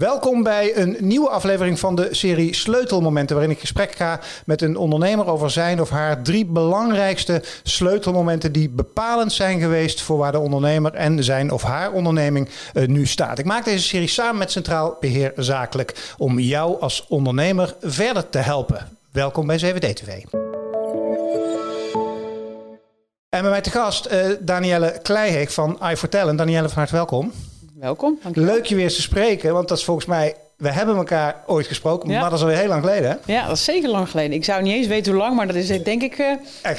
Welkom 0.00 0.42
bij 0.42 0.76
een 0.76 0.96
nieuwe 1.00 1.28
aflevering 1.28 1.78
van 1.78 1.94
de 1.94 2.08
serie 2.10 2.54
Sleutelmomenten, 2.54 3.36
waarin 3.36 3.54
ik 3.54 3.60
gesprek 3.60 3.94
ga 3.94 4.20
met 4.46 4.62
een 4.62 4.76
ondernemer 4.76 5.26
over 5.26 5.50
zijn 5.50 5.80
of 5.80 5.90
haar 5.90 6.22
drie 6.22 6.46
belangrijkste 6.46 7.42
sleutelmomenten 7.62 8.52
die 8.52 8.68
bepalend 8.68 9.32
zijn 9.32 9.60
geweest 9.60 10.02
voor 10.02 10.16
waar 10.16 10.32
de 10.32 10.38
ondernemer 10.38 10.94
en 10.94 11.24
zijn 11.24 11.50
of 11.50 11.62
haar 11.62 11.92
onderneming 11.92 12.48
uh, 12.74 12.86
nu 12.86 13.06
staat. 13.06 13.38
Ik 13.38 13.44
maak 13.44 13.64
deze 13.64 13.84
serie 13.84 14.08
samen 14.08 14.38
met 14.38 14.50
Centraal 14.50 14.96
Beheer 15.00 15.32
Zakelijk 15.36 16.14
om 16.18 16.38
jou 16.38 16.80
als 16.80 17.04
ondernemer 17.08 17.74
verder 17.80 18.28
te 18.28 18.38
helpen. 18.38 18.88
Welkom 19.12 19.46
bij 19.46 19.56
CVD-TV. 19.56 20.22
En 23.28 23.42
bij 23.42 23.50
mij 23.50 23.60
te 23.60 23.70
gast 23.70 24.12
uh, 24.12 24.26
Danielle 24.40 24.98
Kleiheek 25.02 25.50
van 25.50 25.78
iForTalent. 25.90 26.38
Danielle, 26.38 26.68
van 26.68 26.78
harte 26.78 26.94
welkom. 26.94 27.32
Welkom. 27.78 28.18
Leuk 28.32 28.66
je 28.66 28.74
weer 28.74 28.88
te 28.88 29.02
spreken, 29.02 29.52
want 29.52 29.68
dat 29.68 29.78
is 29.78 29.84
volgens 29.84 30.06
mij 30.06 30.36
we 30.56 30.70
hebben 30.70 30.96
elkaar 30.96 31.42
ooit 31.46 31.66
gesproken, 31.66 32.08
maar 32.08 32.20
dat 32.20 32.32
is 32.32 32.40
alweer 32.40 32.56
heel 32.56 32.68
lang 32.68 32.80
geleden. 32.80 33.10
Hè? 33.10 33.32
Ja, 33.32 33.46
dat 33.46 33.56
is 33.56 33.64
zeker 33.64 33.88
lang 33.88 34.10
geleden. 34.10 34.32
Ik 34.32 34.44
zou 34.44 34.62
niet 34.62 34.72
eens 34.72 34.86
weten 34.86 35.12
hoe 35.12 35.22
lang, 35.22 35.36
maar 35.36 35.46
dat 35.46 35.56
is 35.56 35.82
denk 35.82 36.02
ik 36.02 36.18
uh, 36.18 36.32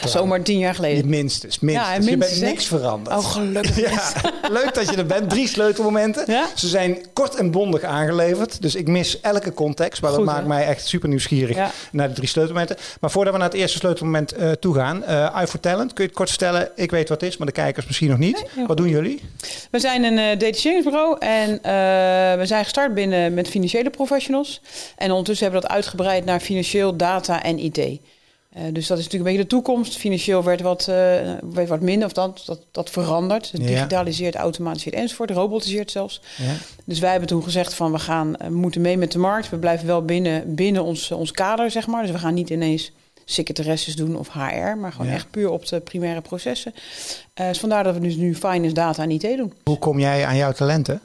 zomaar 0.06 0.42
tien 0.42 0.58
jaar 0.58 0.76
geleden. 0.76 1.10
Minstens, 1.10 1.60
minstens. 1.60 1.88
Ja, 1.88 1.98
minstens 1.98 2.30
je 2.30 2.40
bent 2.40 2.52
niks 2.52 2.66
veranderd. 2.66 3.18
Oh, 3.18 3.26
gelukkig. 3.32 3.76
Ja, 3.88 4.12
leuk 4.60 4.74
dat 4.74 4.90
je 4.90 4.96
er 4.96 5.06
bent. 5.06 5.30
Drie 5.30 5.48
sleutelmomenten. 5.48 6.24
Ja? 6.28 6.46
Ze 6.56 6.68
zijn 6.68 6.98
kort 7.14 7.36
en 7.36 7.52
bondig 7.52 7.84
aangeleverd, 7.84 8.62
dus 8.62 8.76
ik 8.76 8.88
mis 8.88 9.22
elke 9.22 9.54
context. 9.54 10.02
Maar 10.02 10.12
dat 10.12 10.24
maakt 10.24 10.48
mij 10.48 10.66
echt 10.66 10.88
super 10.88 11.10
nieuwsgierig 11.10 11.58
naar 11.92 12.08
de 12.08 12.14
drie 12.14 12.28
sleutelmomenten. 12.28 12.78
Maar 13.00 13.12
voordat 13.12 13.34
we 13.34 13.40
naar 13.40 13.50
het 13.50 13.58
eerste 13.58 13.78
sleutelmoment 13.78 14.40
uh, 14.40 14.52
toe 14.52 14.76
gaan, 14.76 15.04
uh, 15.10 15.42
I 15.42 15.46
for 15.46 15.60
Talent, 15.60 15.94
kun 15.94 16.04
je 16.04 16.10
het 16.10 16.18
kort 16.18 16.30
vertellen? 16.30 16.70
Ik 16.76 16.92
weet 16.92 17.10
wat 17.10 17.22
het 17.22 17.30
is, 17.30 17.38
maar 17.38 17.48
de 17.48 17.54
kijkers 17.54 17.86
misschien 17.86 18.10
nog 18.10 18.18
niet. 18.18 18.46
wat 18.68 18.78
doen 18.78 18.90
jullie? 18.90 19.22
We 19.72 19.80
zijn 19.80 20.04
een 20.04 20.18
uh, 20.18 20.30
en 21.20 21.60
we 22.40 22.46
zijn 22.46 22.64
gestart 22.64 22.94
binnen 22.94 23.34
met 23.34 23.48
financiële 23.68 23.90
professionals. 23.90 24.62
En 24.98 25.10
ondertussen 25.10 25.46
hebben 25.46 25.62
we 25.62 25.68
dat 25.68 25.78
uitgebreid 25.78 26.26
naar 26.26 26.40
financieel, 26.40 26.96
data 26.96 27.44
en 27.44 27.60
IT. 27.60 27.78
Uh, 27.78 28.64
dus 28.74 28.88
dat 28.88 28.98
is 28.98 29.04
natuurlijk 29.04 29.14
een 29.14 29.24
beetje 29.24 29.42
de 29.42 29.48
toekomst. 29.48 29.98
Financieel 29.98 30.44
werd 30.44 30.62
wat, 30.62 30.82
uh, 30.90 30.96
werd 31.54 31.68
wat 31.68 31.82
minder, 31.82 32.08
of 32.08 32.14
dat, 32.14 32.44
dat, 32.46 32.60
dat 32.72 32.90
verandert. 32.90 33.52
Het 33.52 33.62
digitaliseert, 33.62 34.36
automatiseert 34.36 34.96
enzovoort, 34.96 35.32
robotiseert 35.32 35.92
zelfs. 35.92 36.22
Ja. 36.38 36.54
Dus 36.86 37.00
wij 37.00 37.12
hebben 37.12 37.28
toen 37.28 37.44
gezegd 37.44 37.74
van 37.74 37.92
we 37.92 38.00
gaan, 38.00 38.36
we 38.40 38.50
moeten 38.50 38.82
mee 38.82 38.98
met 38.98 39.12
de 39.12 39.20
markt. 39.20 39.50
We 39.50 39.58
blijven 39.58 39.88
wel 39.88 40.06
binnen, 40.06 40.56
binnen 40.56 40.84
ons, 40.84 41.12
ons 41.12 41.32
kader, 41.32 41.72
zeg 41.72 41.88
maar. 41.88 42.02
Dus 42.02 42.12
we 42.12 42.18
gaan 42.18 42.34
niet 42.34 42.50
ineens 42.50 42.92
secretaresses 43.26 43.96
doen 43.96 44.18
of 44.18 44.34
HR, 44.34 44.78
maar 44.78 44.92
gewoon 44.92 45.12
echt 45.12 45.32
puur 45.32 45.50
op 45.50 45.68
de 45.68 45.80
primaire 45.80 46.22
processen. 46.22 46.74
Uh, 47.42 47.48
dus 47.48 47.60
vandaar 47.60 47.84
dat 47.84 47.94
we 47.94 48.00
dus 48.00 48.16
nu 48.16 48.36
finance, 48.36 48.74
data 48.74 49.04
en 49.04 49.12
IT 49.12 49.38
doen. 49.38 49.54
Hoe 49.64 49.78
kom 49.78 50.00
jij 50.00 50.26
aan 50.26 50.36
jouw 50.36 50.52
talenten? 50.52 51.02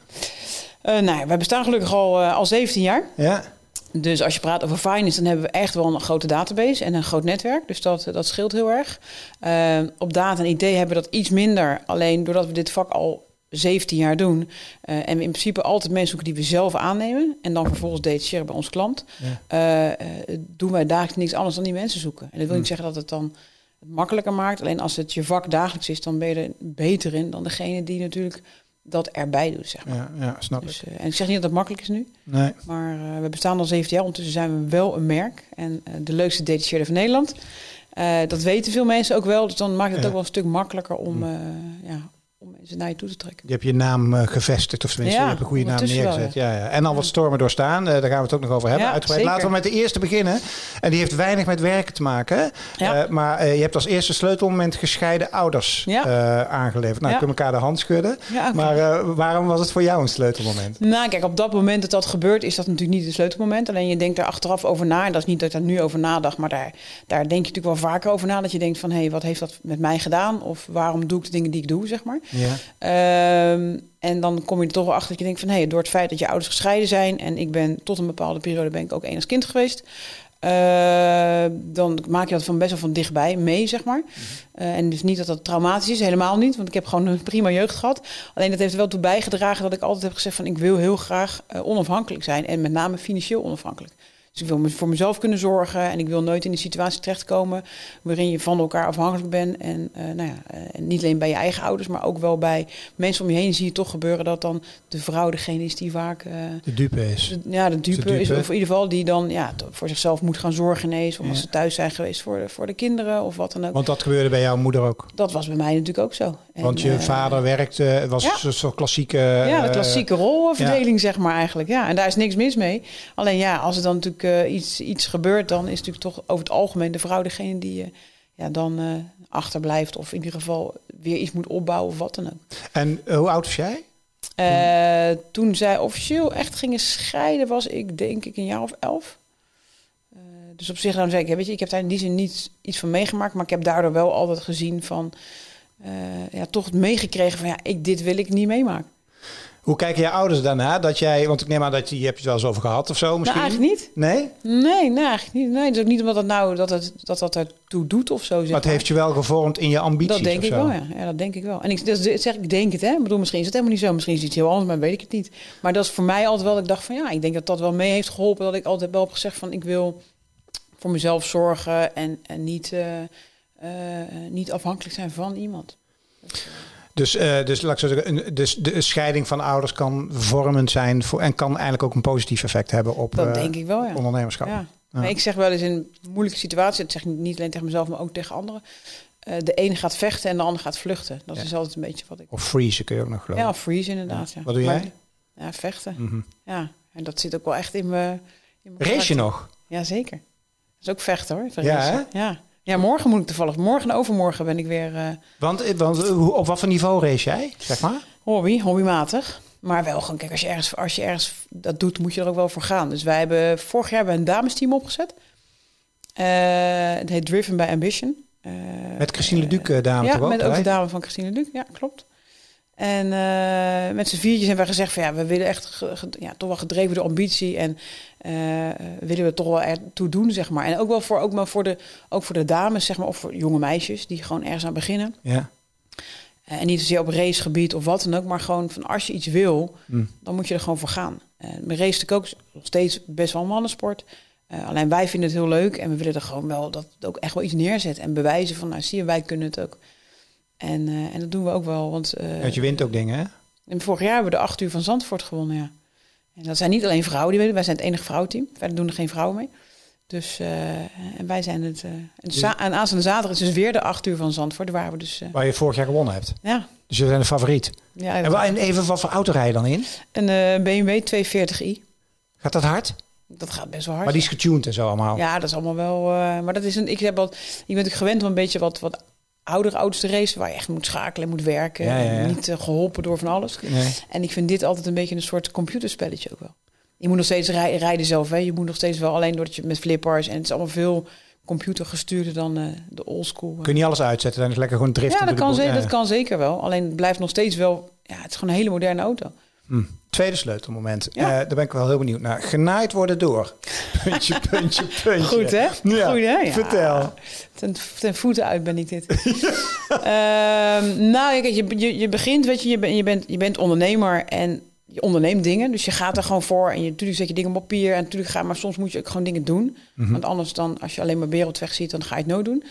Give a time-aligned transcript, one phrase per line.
[0.84, 3.02] Uh, nou, wij bestaan gelukkig al, uh, al 17 jaar.
[3.16, 3.44] Ja.
[3.92, 6.94] Dus als je praat over finance, dan hebben we echt wel een grote database en
[6.94, 7.68] een groot netwerk.
[7.68, 9.00] Dus dat, dat scheelt heel erg.
[9.46, 11.82] Uh, op data en IT hebben we dat iets minder.
[11.86, 14.48] Alleen doordat we dit vak al 17 jaar doen.
[14.80, 17.38] en we in principe altijd mensen zoeken die we zelf aannemen.
[17.42, 19.04] En dan vervolgens detacheren bij ons klant.
[19.48, 19.96] Ja.
[20.38, 22.28] doen wij dagelijks niks anders dan die mensen zoeken.
[22.32, 22.76] En dat wil niet hmm.
[22.76, 23.34] zeggen dat het dan
[23.86, 24.60] makkelijker maakt.
[24.60, 27.82] Alleen als het je vak dagelijks is, dan ben je er beter in dan degene
[27.82, 28.42] die natuurlijk
[28.82, 29.96] dat erbij doet, zeg maar.
[29.96, 30.92] Ja, ja snap dus, ik.
[30.92, 32.06] Uh, en ik zeg niet dat het makkelijk is nu.
[32.22, 32.52] Nee.
[32.66, 34.06] Maar uh, we bestaan al 17 jaar.
[34.06, 35.44] Ondertussen zijn we wel een merk.
[35.54, 37.34] En uh, de leukste detacheerder van Nederland.
[38.28, 39.46] dat weten veel mensen ook wel.
[39.46, 40.06] Dus dan maakt het ja.
[40.06, 41.24] ook wel een stuk makkelijker om,
[41.82, 42.00] ja,
[42.42, 43.44] om mensen naar je toe te trekken.
[43.46, 46.34] Je hebt je naam uh, gevestigd, of tenminste, ja, je hebt een goede naam neergezet.
[46.34, 46.52] ja.
[46.52, 46.68] ja.
[46.68, 48.90] En al wat stormen doorstaan, uh, daar gaan we het ook nog over hebben.
[48.90, 49.24] Uitgebreid.
[49.24, 50.40] Laten we met de eerste beginnen.
[50.80, 52.50] En die heeft weinig met werken te maken.
[52.80, 55.86] Uh, maar je hebt als eerste sleutelmoment gescheiden ouders
[56.48, 57.00] aangeleverd.
[57.00, 58.18] Nou, kunnen elkaar de hand schudden.
[58.30, 58.52] Okay.
[58.52, 60.80] Maar waarom was het voor jou een sleutelmoment?
[60.80, 63.68] Nou, kijk, op dat moment dat dat gebeurt, is dat natuurlijk niet het sleutelmoment.
[63.68, 65.06] Alleen je denkt er achteraf over na.
[65.06, 66.72] En dat is niet dat ik daar nu over nadacht, maar daar,
[67.06, 68.40] daar denk je natuurlijk wel vaker over na.
[68.40, 70.42] Dat je denkt van, hé, hey, wat heeft dat met mij gedaan?
[70.42, 72.20] Of waarom doe ik de dingen die ik doe, zeg maar.
[72.32, 73.52] Ja.
[73.52, 75.48] Um, en dan kom je er toch wel achter dat je denkt van...
[75.48, 77.18] hé, hey, door het feit dat je ouders gescheiden zijn...
[77.18, 79.82] en ik ben tot een bepaalde periode ben ik ook één als kind geweest...
[80.44, 84.02] Uh, dan maak je dat van best wel van dichtbij mee, zeg maar.
[84.54, 86.56] Uh, en dus niet dat dat traumatisch is, helemaal niet.
[86.56, 88.00] Want ik heb gewoon een prima jeugd gehad.
[88.34, 90.46] Alleen dat heeft er wel toe bijgedragen dat ik altijd heb gezegd van...
[90.46, 92.46] ik wil heel graag uh, onafhankelijk zijn.
[92.46, 93.92] En met name financieel onafhankelijk.
[94.32, 97.64] Dus ik wil voor mezelf kunnen zorgen en ik wil nooit in een situatie terechtkomen
[98.02, 99.56] waarin je van elkaar afhankelijk bent.
[99.56, 102.66] En uh, nou ja, uh, niet alleen bij je eigen ouders, maar ook wel bij
[102.94, 105.90] mensen om je heen zie je toch gebeuren dat dan de vrouw degene is die
[105.90, 106.32] vaak uh,
[106.64, 107.38] de dupe is.
[107.42, 108.30] De, ja, de dupe, de dupe, is.
[108.30, 111.18] Of in ieder geval die dan ja, voor zichzelf moet gaan zorgen ineens.
[111.18, 111.30] Of ja.
[111.30, 113.72] als ze thuis zijn geweest voor de, voor de kinderen of wat dan ook.
[113.72, 115.06] Want dat gebeurde bij jouw moeder ook?
[115.14, 116.36] Dat was bij mij natuurlijk ook zo.
[116.54, 118.50] En, Want je vader werkte, was ja.
[118.50, 119.18] zo'n klassieke...
[119.18, 121.68] Ja, de klassieke rolverdeling zeg maar eigenlijk.
[121.68, 122.82] Ja, en daar is niks mis mee.
[123.14, 126.50] Alleen ja, als het dan natuurlijk iets, iets gebeurt, dan is natuurlijk toch over het
[126.50, 127.88] algemeen de vrouw degene die uh,
[128.34, 128.94] ja, dan uh,
[129.28, 129.96] achterblijft.
[129.96, 132.56] Of in ieder geval weer iets moet opbouwen of wat dan ook.
[132.72, 133.82] En hoe oud was jij?
[134.36, 139.18] Uh, toen zij officieel echt gingen scheiden, was ik denk ik een jaar of elf.
[140.56, 142.50] dus op zich dan zeg ik, weet je, ik heb daar in die zin niet
[142.60, 145.12] iets van meegemaakt, maar ik heb daardoor wel altijd gezien van,
[146.30, 148.90] ja, toch meegekregen van, ja, ik, dit wil ik niet meemaken.
[149.62, 150.78] Hoe kijken je ouders daarna?
[150.78, 152.90] Dat jij, want ik neem aan dat je, je hebt het wel eens over gehad
[152.90, 153.40] of zo misschien?
[153.40, 153.90] Nou, eigenlijk niet.
[153.94, 154.28] Nee?
[154.42, 155.48] Nee, nee, eigenlijk niet.
[155.48, 158.24] Nee, het is ook niet omdat dat nou dat het, dat, dat ertoe doet of
[158.24, 158.40] zo.
[158.40, 160.86] Zeg maar het heeft je wel gevormd in je ambities Dat denk ik wel, ja.
[160.96, 161.04] ja.
[161.04, 161.62] Dat denk ik wel.
[161.62, 162.92] En ik dat zeg, ik denk het, hè.
[162.92, 163.92] Ik bedoel, misschien is het helemaal niet zo.
[163.92, 165.30] Misschien is het iets heel anders, maar weet ik het niet.
[165.62, 167.60] Maar dat is voor mij altijd wel ik dacht van ja, ik denk dat dat
[167.60, 168.44] wel mee heeft geholpen.
[168.44, 170.02] Dat ik altijd wel heb gezegd van ik wil
[170.78, 173.70] voor mezelf zorgen en, en niet, uh, uh,
[174.30, 175.76] niet afhankelijk zijn van iemand.
[176.20, 176.46] Dat,
[176.94, 181.02] dus, uh, dus, laat ik zo zeggen, dus de scheiding van ouders kan vormend zijn
[181.02, 183.94] voor, en kan eigenlijk ook een positief effect hebben op dat denk ik wel, ja.
[183.94, 184.46] ondernemerschap.
[184.48, 184.66] Ja.
[184.90, 187.88] Maar ik zeg wel eens in moeilijke situaties, dat zeg ik niet alleen tegen mezelf,
[187.88, 188.62] maar ook tegen anderen.
[189.18, 191.20] eh, de een gaat vechten en de ander gaat vluchten.
[191.24, 191.42] Dat Ja.
[191.42, 192.26] is altijd een beetje wat ik...
[192.30, 193.44] Of freeze kun je ook nog geloven.
[193.44, 194.32] Ja, of freeze inderdaad.
[194.32, 194.42] Ja.
[194.42, 194.92] Wat doe Maar- jij?
[195.36, 195.94] ja, vechten.
[195.98, 196.20] Mhm.
[196.44, 198.20] Ja, en dat zit ook wel echt in mijn...
[198.62, 199.48] in mijn Race je nog?
[199.66, 200.16] Ja, zeker.
[200.18, 201.64] Dat is ook vechten hoor.
[201.64, 202.06] Ja.
[202.12, 202.40] Ja.
[202.62, 203.56] Ja, morgen moet ik toevallig.
[203.56, 207.06] Morgen en overmorgen ben ik weer eh, Want, eh, want eh, op wat voor niveau
[207.06, 208.00] race jij, zeg maar?
[208.22, 209.40] hobby, hobbymatig.
[209.60, 212.28] Maar wel gewoon, kijk, als je, ergens, als je ergens dat doet, moet je er
[212.28, 212.88] ook wel voor gaan.
[212.88, 215.14] Dus wij hebben vorig jaar hebben we een damesteam opgezet.
[216.12, 218.24] Het heet Driven by Ambition.
[218.98, 220.28] Met Christine Leduc, dame ja, toch ook?
[220.28, 221.46] met ook de dame van Christine Luc.
[221.52, 222.06] Ja, klopt.
[222.82, 226.08] En eh, met z'n viertjes hebben we gezegd van ja, we willen echt ge- ge-
[226.18, 227.78] ja, toch wel gedreven door ambitie en
[228.18, 228.32] eh,
[229.00, 230.64] willen we toch wel ertoe doen, zeg maar.
[230.66, 231.76] En ook wel voor, ook maar voor, de,
[232.08, 235.14] ook voor de dames, zeg maar, of voor jonge meisjes die gewoon ergens aan beginnen.
[235.20, 235.50] Ja.
[236.44, 239.12] Eh, en niet zozeer op racegebied of wat dan ook, maar gewoon van als je
[239.12, 240.10] iets wil, Mm.
[240.20, 241.20] dan moet je er gewoon voor gaan.
[241.40, 244.04] Uh, mijn race natuurlijk ook nog steeds best wel een mannensport.
[244.66, 247.16] Alleen wij vinden het heel leuk en we willen er gewoon wel dat het ook
[247.16, 249.78] echt wel iets neerzet en bewijzen van, nou zie je, wij kunnen het ook.
[250.62, 253.24] En, eh, en dat doen we ook wel, want Want je wint ook dingen, hè?
[253.68, 255.70] en vorig jaar hebben we de acht uur van Zandvoort gewonnen, ja.
[256.36, 258.48] En dat zijn niet alleen vrouwen die winnen, wij zijn het enige vrouwenteam.
[258.58, 259.48] Verder doen er geen vrouwen mee.
[260.06, 260.70] Dus eh,
[261.18, 261.82] en wij zijn het.
[261.84, 264.90] eh, en, za- en aanstaande zaterdag is dus weer de acht uur van Zandvoort, waar
[264.92, 265.22] we dus.
[265.32, 266.32] Waar je vorig jaar gewonnen hebt.
[266.42, 267.70] ja, Dus je bent de favoriet.
[267.92, 269.84] ja, En, en even, wat voor auto rij je dan in?
[270.12, 271.82] een BMW 240i.
[272.36, 272.94] Gaat dat hard?
[273.26, 274.04] Dat gaat best wel hard.
[274.06, 275.16] Maar die is getuned en zo allemaal.
[275.16, 276.02] Ja, dat is allemaal wel.
[276.42, 276.88] maar dat is een.
[276.88, 277.32] Ik heb al.
[277.66, 279.02] Je bent ook gewend om een beetje wat, wat
[279.44, 281.84] oudere auto's te racen, waar je echt moet schakelen, moet werken.
[281.84, 282.18] Ja, ja, ja.
[282.18, 283.58] en Niet eh, geholpen door van alles.
[283.62, 283.94] Nee.
[284.10, 286.54] En ik vind dit altijd een beetje een soort computerspelletje ook wel.
[286.96, 288.36] Je moet nog steeds rij- rijden zelf, hè.
[288.36, 290.28] Je moet nog steeds wel, alleen doordat je met flippers...
[290.28, 291.06] en het is allemaal veel
[291.44, 293.52] computergestuurder dan eh, de oldschool.
[293.54, 295.20] Kun je niet alles uitzetten, dan is het lekker gewoon driften.
[295.20, 295.56] Ja, dat kan, boel.
[295.56, 295.74] ze- Ja.
[295.74, 296.62] dat kan zeker wel.
[296.62, 297.90] Alleen het blijft nog steeds wel...
[298.02, 299.32] Ja, het is gewoon een hele moderne auto.
[299.66, 299.82] Hm.
[300.10, 301.08] Tweede sleutelmoment.
[301.12, 301.22] Ja.
[301.22, 302.42] Eh, daar ben ik wel heel benieuwd naar.
[302.42, 303.52] Genaaid worden door.
[304.04, 305.36] Puntje, puntje, puntje.
[305.36, 305.66] Goed, hè?
[305.82, 306.10] Ja.
[306.10, 306.38] Goed, hè?
[306.38, 306.52] Ja.
[306.52, 307.14] Vertel.
[307.54, 309.06] Ten, ten voeten uit ben ik dit.
[309.88, 314.24] Ehm, nou, je, je, je begint, weet je, je, ben, je, bent, je bent ondernemer
[314.24, 315.70] en je onderneemt dingen.
[315.70, 317.94] Dus je gaat er gewoon voor en je, natuurlijk zet je dingen op papier.
[317.94, 319.76] En natuurlijk ga, maar soms moet je ook gewoon dingen doen.
[319.94, 320.12] Mhm.
[320.12, 322.64] Want anders dan, als je alleen maar wereldweg ziet, dan ga je het nooit doen.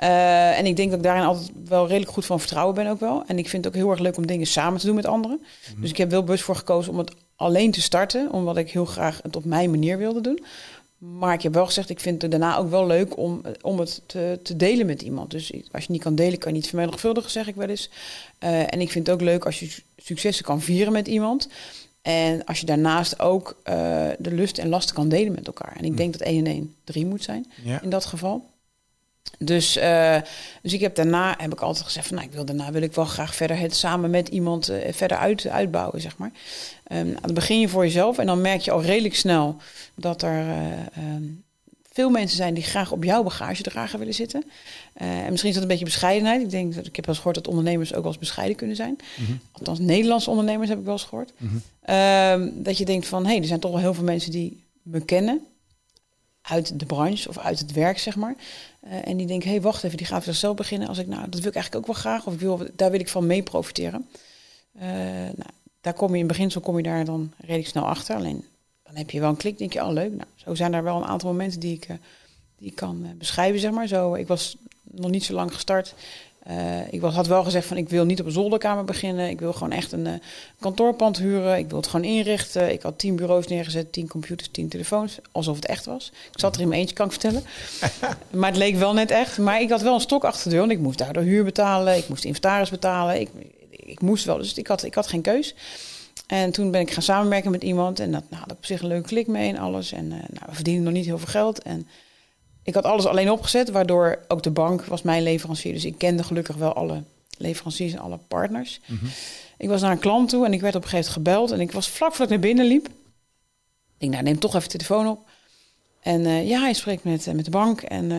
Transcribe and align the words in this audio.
Eh, 0.00 0.58
en 0.58 0.66
ik 0.66 0.76
denk 0.76 0.88
dat 0.88 0.98
ik 0.98 1.04
daarin 1.04 1.24
altijd 1.24 1.50
wel 1.68 1.86
redelijk 1.86 2.12
goed 2.12 2.26
van 2.26 2.38
vertrouwen 2.40 2.74
ben 2.74 2.86
ook 2.86 3.00
wel. 3.00 3.22
En 3.26 3.38
ik 3.38 3.48
vind 3.48 3.64
het 3.64 3.74
ook 3.74 3.80
heel 3.80 3.90
erg 3.90 4.00
leuk 4.00 4.16
om 4.16 4.26
dingen 4.26 4.46
samen 4.46 4.80
te 4.80 4.86
doen 4.86 4.94
met 4.94 5.06
anderen. 5.06 5.40
Dus 5.76 5.90
ik 5.90 5.96
heb 5.96 6.10
wel 6.10 6.24
bewust 6.24 6.42
voor 6.44 6.56
gekozen 6.56 6.92
om 6.92 6.98
het 6.98 7.12
alleen 7.36 7.70
te 7.70 7.80
starten. 7.80 8.32
Omdat 8.32 8.56
ik 8.56 8.70
heel 8.70 8.84
graag 8.84 9.20
het 9.22 9.36
op 9.36 9.44
mijn 9.44 9.70
manier 9.70 9.98
wilde 9.98 10.20
doen. 10.20 10.44
Maar 10.98 11.34
ik 11.34 11.42
heb 11.42 11.54
wel 11.54 11.66
gezegd, 11.66 11.90
ik 11.90 12.00
vind 12.00 12.22
het 12.22 12.30
daarna 12.30 12.56
ook 12.56 12.70
wel 12.70 12.86
leuk 12.86 13.16
om, 13.16 13.40
om 13.62 13.78
het 13.78 14.02
te, 14.06 14.38
te 14.42 14.56
delen 14.56 14.86
met 14.86 15.02
iemand. 15.02 15.30
Dus 15.30 15.52
als 15.72 15.84
je 15.84 15.92
niet 15.92 16.02
kan 16.02 16.14
delen, 16.14 16.38
kan 16.38 16.52
je 16.52 16.56
niet 16.58 16.68
vermenigvuldigen, 16.68 17.30
zeg 17.30 17.46
ik 17.48 17.54
wel 17.54 17.68
eens. 17.68 17.90
Eh, 18.38 18.60
en 18.72 18.80
ik 18.80 18.90
vind 18.90 19.06
het 19.06 19.14
ook 19.16 19.22
leuk 19.22 19.44
als 19.44 19.60
je 19.60 19.66
su- 19.68 19.82
successen 19.96 20.44
kan 20.44 20.60
vieren 20.60 20.92
met 20.92 21.08
iemand. 21.08 21.48
En 22.02 22.44
als 22.44 22.60
je 22.60 22.66
daarnaast 22.66 23.20
ook 23.20 23.56
eh, 23.62 23.74
de 24.18 24.32
lust 24.32 24.58
en 24.58 24.68
lasten 24.68 24.94
kan 24.94 25.08
delen 25.08 25.32
met 25.34 25.46
elkaar. 25.46 25.76
En 25.76 25.84
ik 25.84 25.96
denk 25.96 26.12
dat 26.12 26.20
1 26.22 26.46
en 26.46 26.52
1 26.52 26.74
3 26.84 27.06
moet 27.06 27.22
zijn 27.22 27.52
Ja. 27.64 27.82
in 27.82 27.90
dat 27.90 28.04
geval. 28.04 28.48
Dus, 29.38 29.76
eh, 29.76 30.16
dus 30.62 30.72
ik 30.72 30.80
heb 30.80 30.94
daarna 30.94 31.34
heb 31.38 31.52
ik 31.52 31.60
altijd 31.60 31.84
gezegd 31.84 32.06
van 32.06 32.16
nou, 32.16 32.28
ik 32.28 32.34
wil 32.34 32.44
daarna 32.44 32.72
wil 32.72 32.82
ik 32.82 32.94
wel 32.94 33.04
graag 33.04 33.34
verder 33.34 33.58
het 33.58 33.74
samen 33.74 34.10
met 34.10 34.28
iemand 34.28 34.68
eh, 34.68 34.92
verder 34.92 35.16
uit, 35.16 35.46
uitbouwen, 35.46 36.00
zeg 36.00 36.16
maar. 36.16 36.30
Ehm, 36.84 37.14
dan 37.20 37.34
begin 37.34 37.60
je 37.60 37.68
voor 37.68 37.84
jezelf 37.84 38.18
en 38.18 38.26
dan 38.26 38.40
merk 38.40 38.60
je 38.60 38.70
al 38.70 38.82
redelijk 38.82 39.14
snel 39.14 39.56
dat 39.94 40.22
er 40.22 40.48
eh, 40.48 40.72
ehm, 40.72 41.22
veel 41.92 42.10
mensen 42.10 42.36
zijn 42.36 42.54
die 42.54 42.62
graag 42.62 42.92
op 42.92 43.04
jouw 43.04 43.22
bagagedrager 43.22 43.98
willen 43.98 44.14
zitten. 44.14 44.44
En 44.94 45.30
misschien 45.30 45.48
is 45.48 45.54
dat 45.54 45.62
een 45.62 45.70
beetje 45.70 45.84
bescheidenheid. 45.84 46.42
Ik 46.42 46.50
denk 46.50 46.74
dat 46.74 46.86
ik 46.86 46.96
heb 46.96 47.06
wel 47.06 47.14
eens 47.14 47.24
gehoord 47.24 47.44
dat 47.44 47.48
ondernemers 47.48 47.94
ook 47.94 48.02
wel 48.02 48.10
eens 48.10 48.20
bescheiden 48.20 48.56
kunnen 48.56 48.76
zijn. 48.76 48.96
Mhm. 49.16 49.32
Althans, 49.52 49.78
Nederlandse 49.78 50.30
ondernemers 50.30 50.68
heb 50.68 50.78
ik 50.78 50.84
wel 50.84 50.92
eens 50.92 51.04
gehoord. 51.04 51.32
Mhm. 51.36 51.56
Ehm, 51.82 52.48
dat 52.54 52.78
je 52.78 52.84
denkt 52.84 53.06
van, 53.06 53.22
hé, 53.22 53.30
hey, 53.30 53.40
er 53.40 53.46
zijn 53.46 53.60
toch 53.60 53.70
wel 53.70 53.80
heel 53.80 53.94
veel 53.94 54.04
mensen 54.04 54.30
die 54.30 54.62
me 54.82 55.00
kennen. 55.00 55.46
Uit 56.42 56.78
de 56.78 56.86
branche 56.86 57.28
of 57.28 57.38
uit 57.38 57.58
het 57.58 57.72
werk, 57.72 57.98
zeg 57.98 58.16
maar. 58.16 58.34
Eh, 58.80 59.08
en 59.08 59.16
die 59.16 59.26
denken, 59.26 59.48
hé, 59.48 59.54
hey, 59.54 59.62
wacht 59.62 59.84
even, 59.84 59.96
die 59.96 60.06
gaat 60.06 60.24
zichzelf 60.24 60.56
beginnen. 60.56 60.88
Als 60.88 60.98
ik, 60.98 61.06
nou, 61.06 61.22
dat 61.28 61.40
wil 61.40 61.48
ik 61.48 61.54
eigenlijk 61.54 61.76
ook 61.76 61.94
wel 61.94 62.02
graag. 62.02 62.26
Of 62.26 62.32
ik 62.32 62.40
wil, 62.40 62.66
daar 62.76 62.90
wil 62.90 63.00
ik 63.00 63.08
van 63.08 63.26
mee 63.26 63.42
profiteren. 63.42 64.08
Eh, 64.72 64.88
nou, 65.18 65.50
daar 65.80 65.94
kom 65.94 66.14
je 66.14 66.20
in 66.20 66.26
beginsel 66.26 66.60
kom 66.60 66.76
je 66.76 66.82
daar 66.82 67.04
dan 67.04 67.32
redelijk 67.38 67.68
snel 67.68 67.86
achter. 67.86 68.16
Alleen, 68.16 68.44
dan 68.82 68.96
heb 68.96 69.10
je 69.10 69.20
wel 69.20 69.28
een 69.28 69.36
klik, 69.36 69.58
denk 69.58 69.72
je, 69.72 69.84
oh 69.84 69.92
leuk. 69.92 70.12
Nou, 70.12 70.28
zo 70.34 70.54
zijn 70.54 70.72
er 70.72 70.82
wel 70.82 70.96
een 70.96 71.08
aantal 71.08 71.30
momenten 71.30 71.60
die 71.60 71.74
ik, 71.74 71.84
eh, 71.84 71.96
die 72.56 72.72
kan 72.72 73.06
beschrijven, 73.18 73.60
zeg 73.60 73.70
maar. 73.70 73.86
Zo, 73.86 74.14
ik 74.14 74.26
was 74.26 74.56
nog 74.82 75.10
niet 75.10 75.24
zo 75.24 75.34
lang 75.34 75.54
gestart. 75.54 75.94
Eh, 76.40 76.92
ik 76.92 77.00
had 77.00 77.26
wel 77.26 77.44
gezegd 77.44 77.66
van 77.66 77.76
ik 77.76 77.88
wil 77.88 78.04
niet 78.04 78.20
op 78.20 78.26
een 78.26 78.32
zolderkamer 78.32 78.84
beginnen. 78.84 79.28
Ik 79.28 79.40
wil 79.40 79.52
gewoon 79.52 79.72
echt 79.72 79.92
een 79.92 80.06
eh, 80.06 80.12
kantoorpand 80.60 81.18
huren. 81.18 81.58
Ik 81.58 81.68
wil 81.68 81.76
het 81.76 81.86
gewoon 81.86 82.06
inrichten. 82.06 82.72
Ik 82.72 82.82
had 82.82 82.98
tien 82.98 83.16
bureaus 83.16 83.46
neergezet, 83.46 83.92
tien 83.92 84.08
computers, 84.08 84.48
tien 84.48 84.68
telefoons. 84.68 85.18
Alsof 85.32 85.56
het 85.56 85.66
echt 85.66 85.84
was. 85.84 86.12
Ik 86.32 86.38
zat 86.38 86.54
er 86.54 86.60
in 86.60 86.68
mijn 86.68 86.80
eentje, 86.80 86.94
kan 86.94 87.06
ik 87.06 87.12
vertellen. 87.12 87.42
maar 88.30 88.48
het 88.48 88.58
leek 88.58 88.76
wel 88.76 88.92
net 88.92 89.10
echt. 89.10 89.38
Maar 89.38 89.60
ik 89.60 89.70
had 89.70 89.80
wel 89.80 89.94
een 89.94 90.00
stok 90.00 90.24
achter 90.24 90.44
de 90.44 90.50
deur. 90.50 90.58
Want 90.58 90.72
ik 90.72 90.78
moest 90.78 90.98
daardoor 90.98 91.22
huur 91.22 91.44
betalen. 91.44 91.96
Ik 91.96 92.08
moest 92.08 92.24
inventaris 92.24 92.70
betalen. 92.70 93.20
Ik, 93.20 93.30
ik 93.70 94.00
moest 94.00 94.24
wel. 94.24 94.36
Dus 94.36 94.54
ik 94.54 94.66
had, 94.66 94.84
ik 94.84 94.94
had 94.94 95.06
geen 95.06 95.22
keus. 95.22 95.54
En 96.26 96.50
toen 96.50 96.70
ben 96.70 96.80
ik 96.80 96.90
gaan 96.90 97.02
samenwerken 97.02 97.50
met 97.50 97.62
iemand. 97.62 98.00
En 98.00 98.12
dat 98.12 98.24
nou, 98.28 98.42
had 98.42 98.50
ik 98.50 98.56
op 98.56 98.64
zich 98.64 98.80
een 98.80 98.88
leuke 98.88 99.08
klik 99.08 99.26
mee 99.26 99.48
en 99.48 99.58
alles. 99.58 99.92
En 99.92 100.12
eh, 100.12 100.18
nou, 100.18 100.46
we 100.46 100.54
verdienen 100.54 100.82
nog 100.82 100.92
niet 100.92 101.06
heel 101.06 101.18
veel 101.18 101.26
geld. 101.26 101.62
En 101.62 101.86
ik 102.76 102.82
had 102.82 102.92
alles 102.92 103.06
alleen 103.06 103.30
opgezet, 103.30 103.70
waardoor 103.70 104.18
ook 104.28 104.42
de 104.42 104.50
bank 104.50 104.84
was 104.84 105.02
mijn 105.02 105.22
leverancier. 105.22 105.72
Dus 105.72 105.84
ik 105.84 105.98
kende 105.98 106.22
gelukkig 106.22 106.56
wel 106.56 106.72
alle 106.72 107.02
leveranciers 107.38 107.92
en 107.92 107.98
alle 107.98 108.18
partners. 108.28 108.80
Mhm. 108.86 109.06
Ik 109.58 109.68
was 109.68 109.80
naar 109.80 109.90
een 109.90 109.98
klant 109.98 110.28
toe 110.28 110.44
en 110.46 110.52
ik 110.52 110.60
werd 110.60 110.74
op 110.74 110.82
een 110.82 110.88
gegeven 110.88 111.12
moment 111.12 111.28
gebeld. 111.30 111.50
En 111.50 111.60
ik 111.66 111.72
was 111.72 111.88
vlak 111.88 112.10
voordat 112.10 112.26
ik 112.26 112.32
naar 112.40 112.48
binnen 112.48 112.66
liep. 112.66 112.86
Ik 112.86 112.92
denk, 113.98 114.12
nou, 114.12 114.24
neem 114.24 114.38
toch 114.38 114.54
even 114.54 114.68
de 114.70 114.76
telefoon 114.76 115.08
op. 115.08 115.28
En 116.00 116.26
eh, 116.26 116.48
ja, 116.48 116.60
hij 116.60 116.72
spreekt 116.72 117.04
met, 117.04 117.26
eh, 117.26 117.34
met 117.34 117.44
de 117.44 117.50
bank. 117.50 117.80
En 117.82 118.10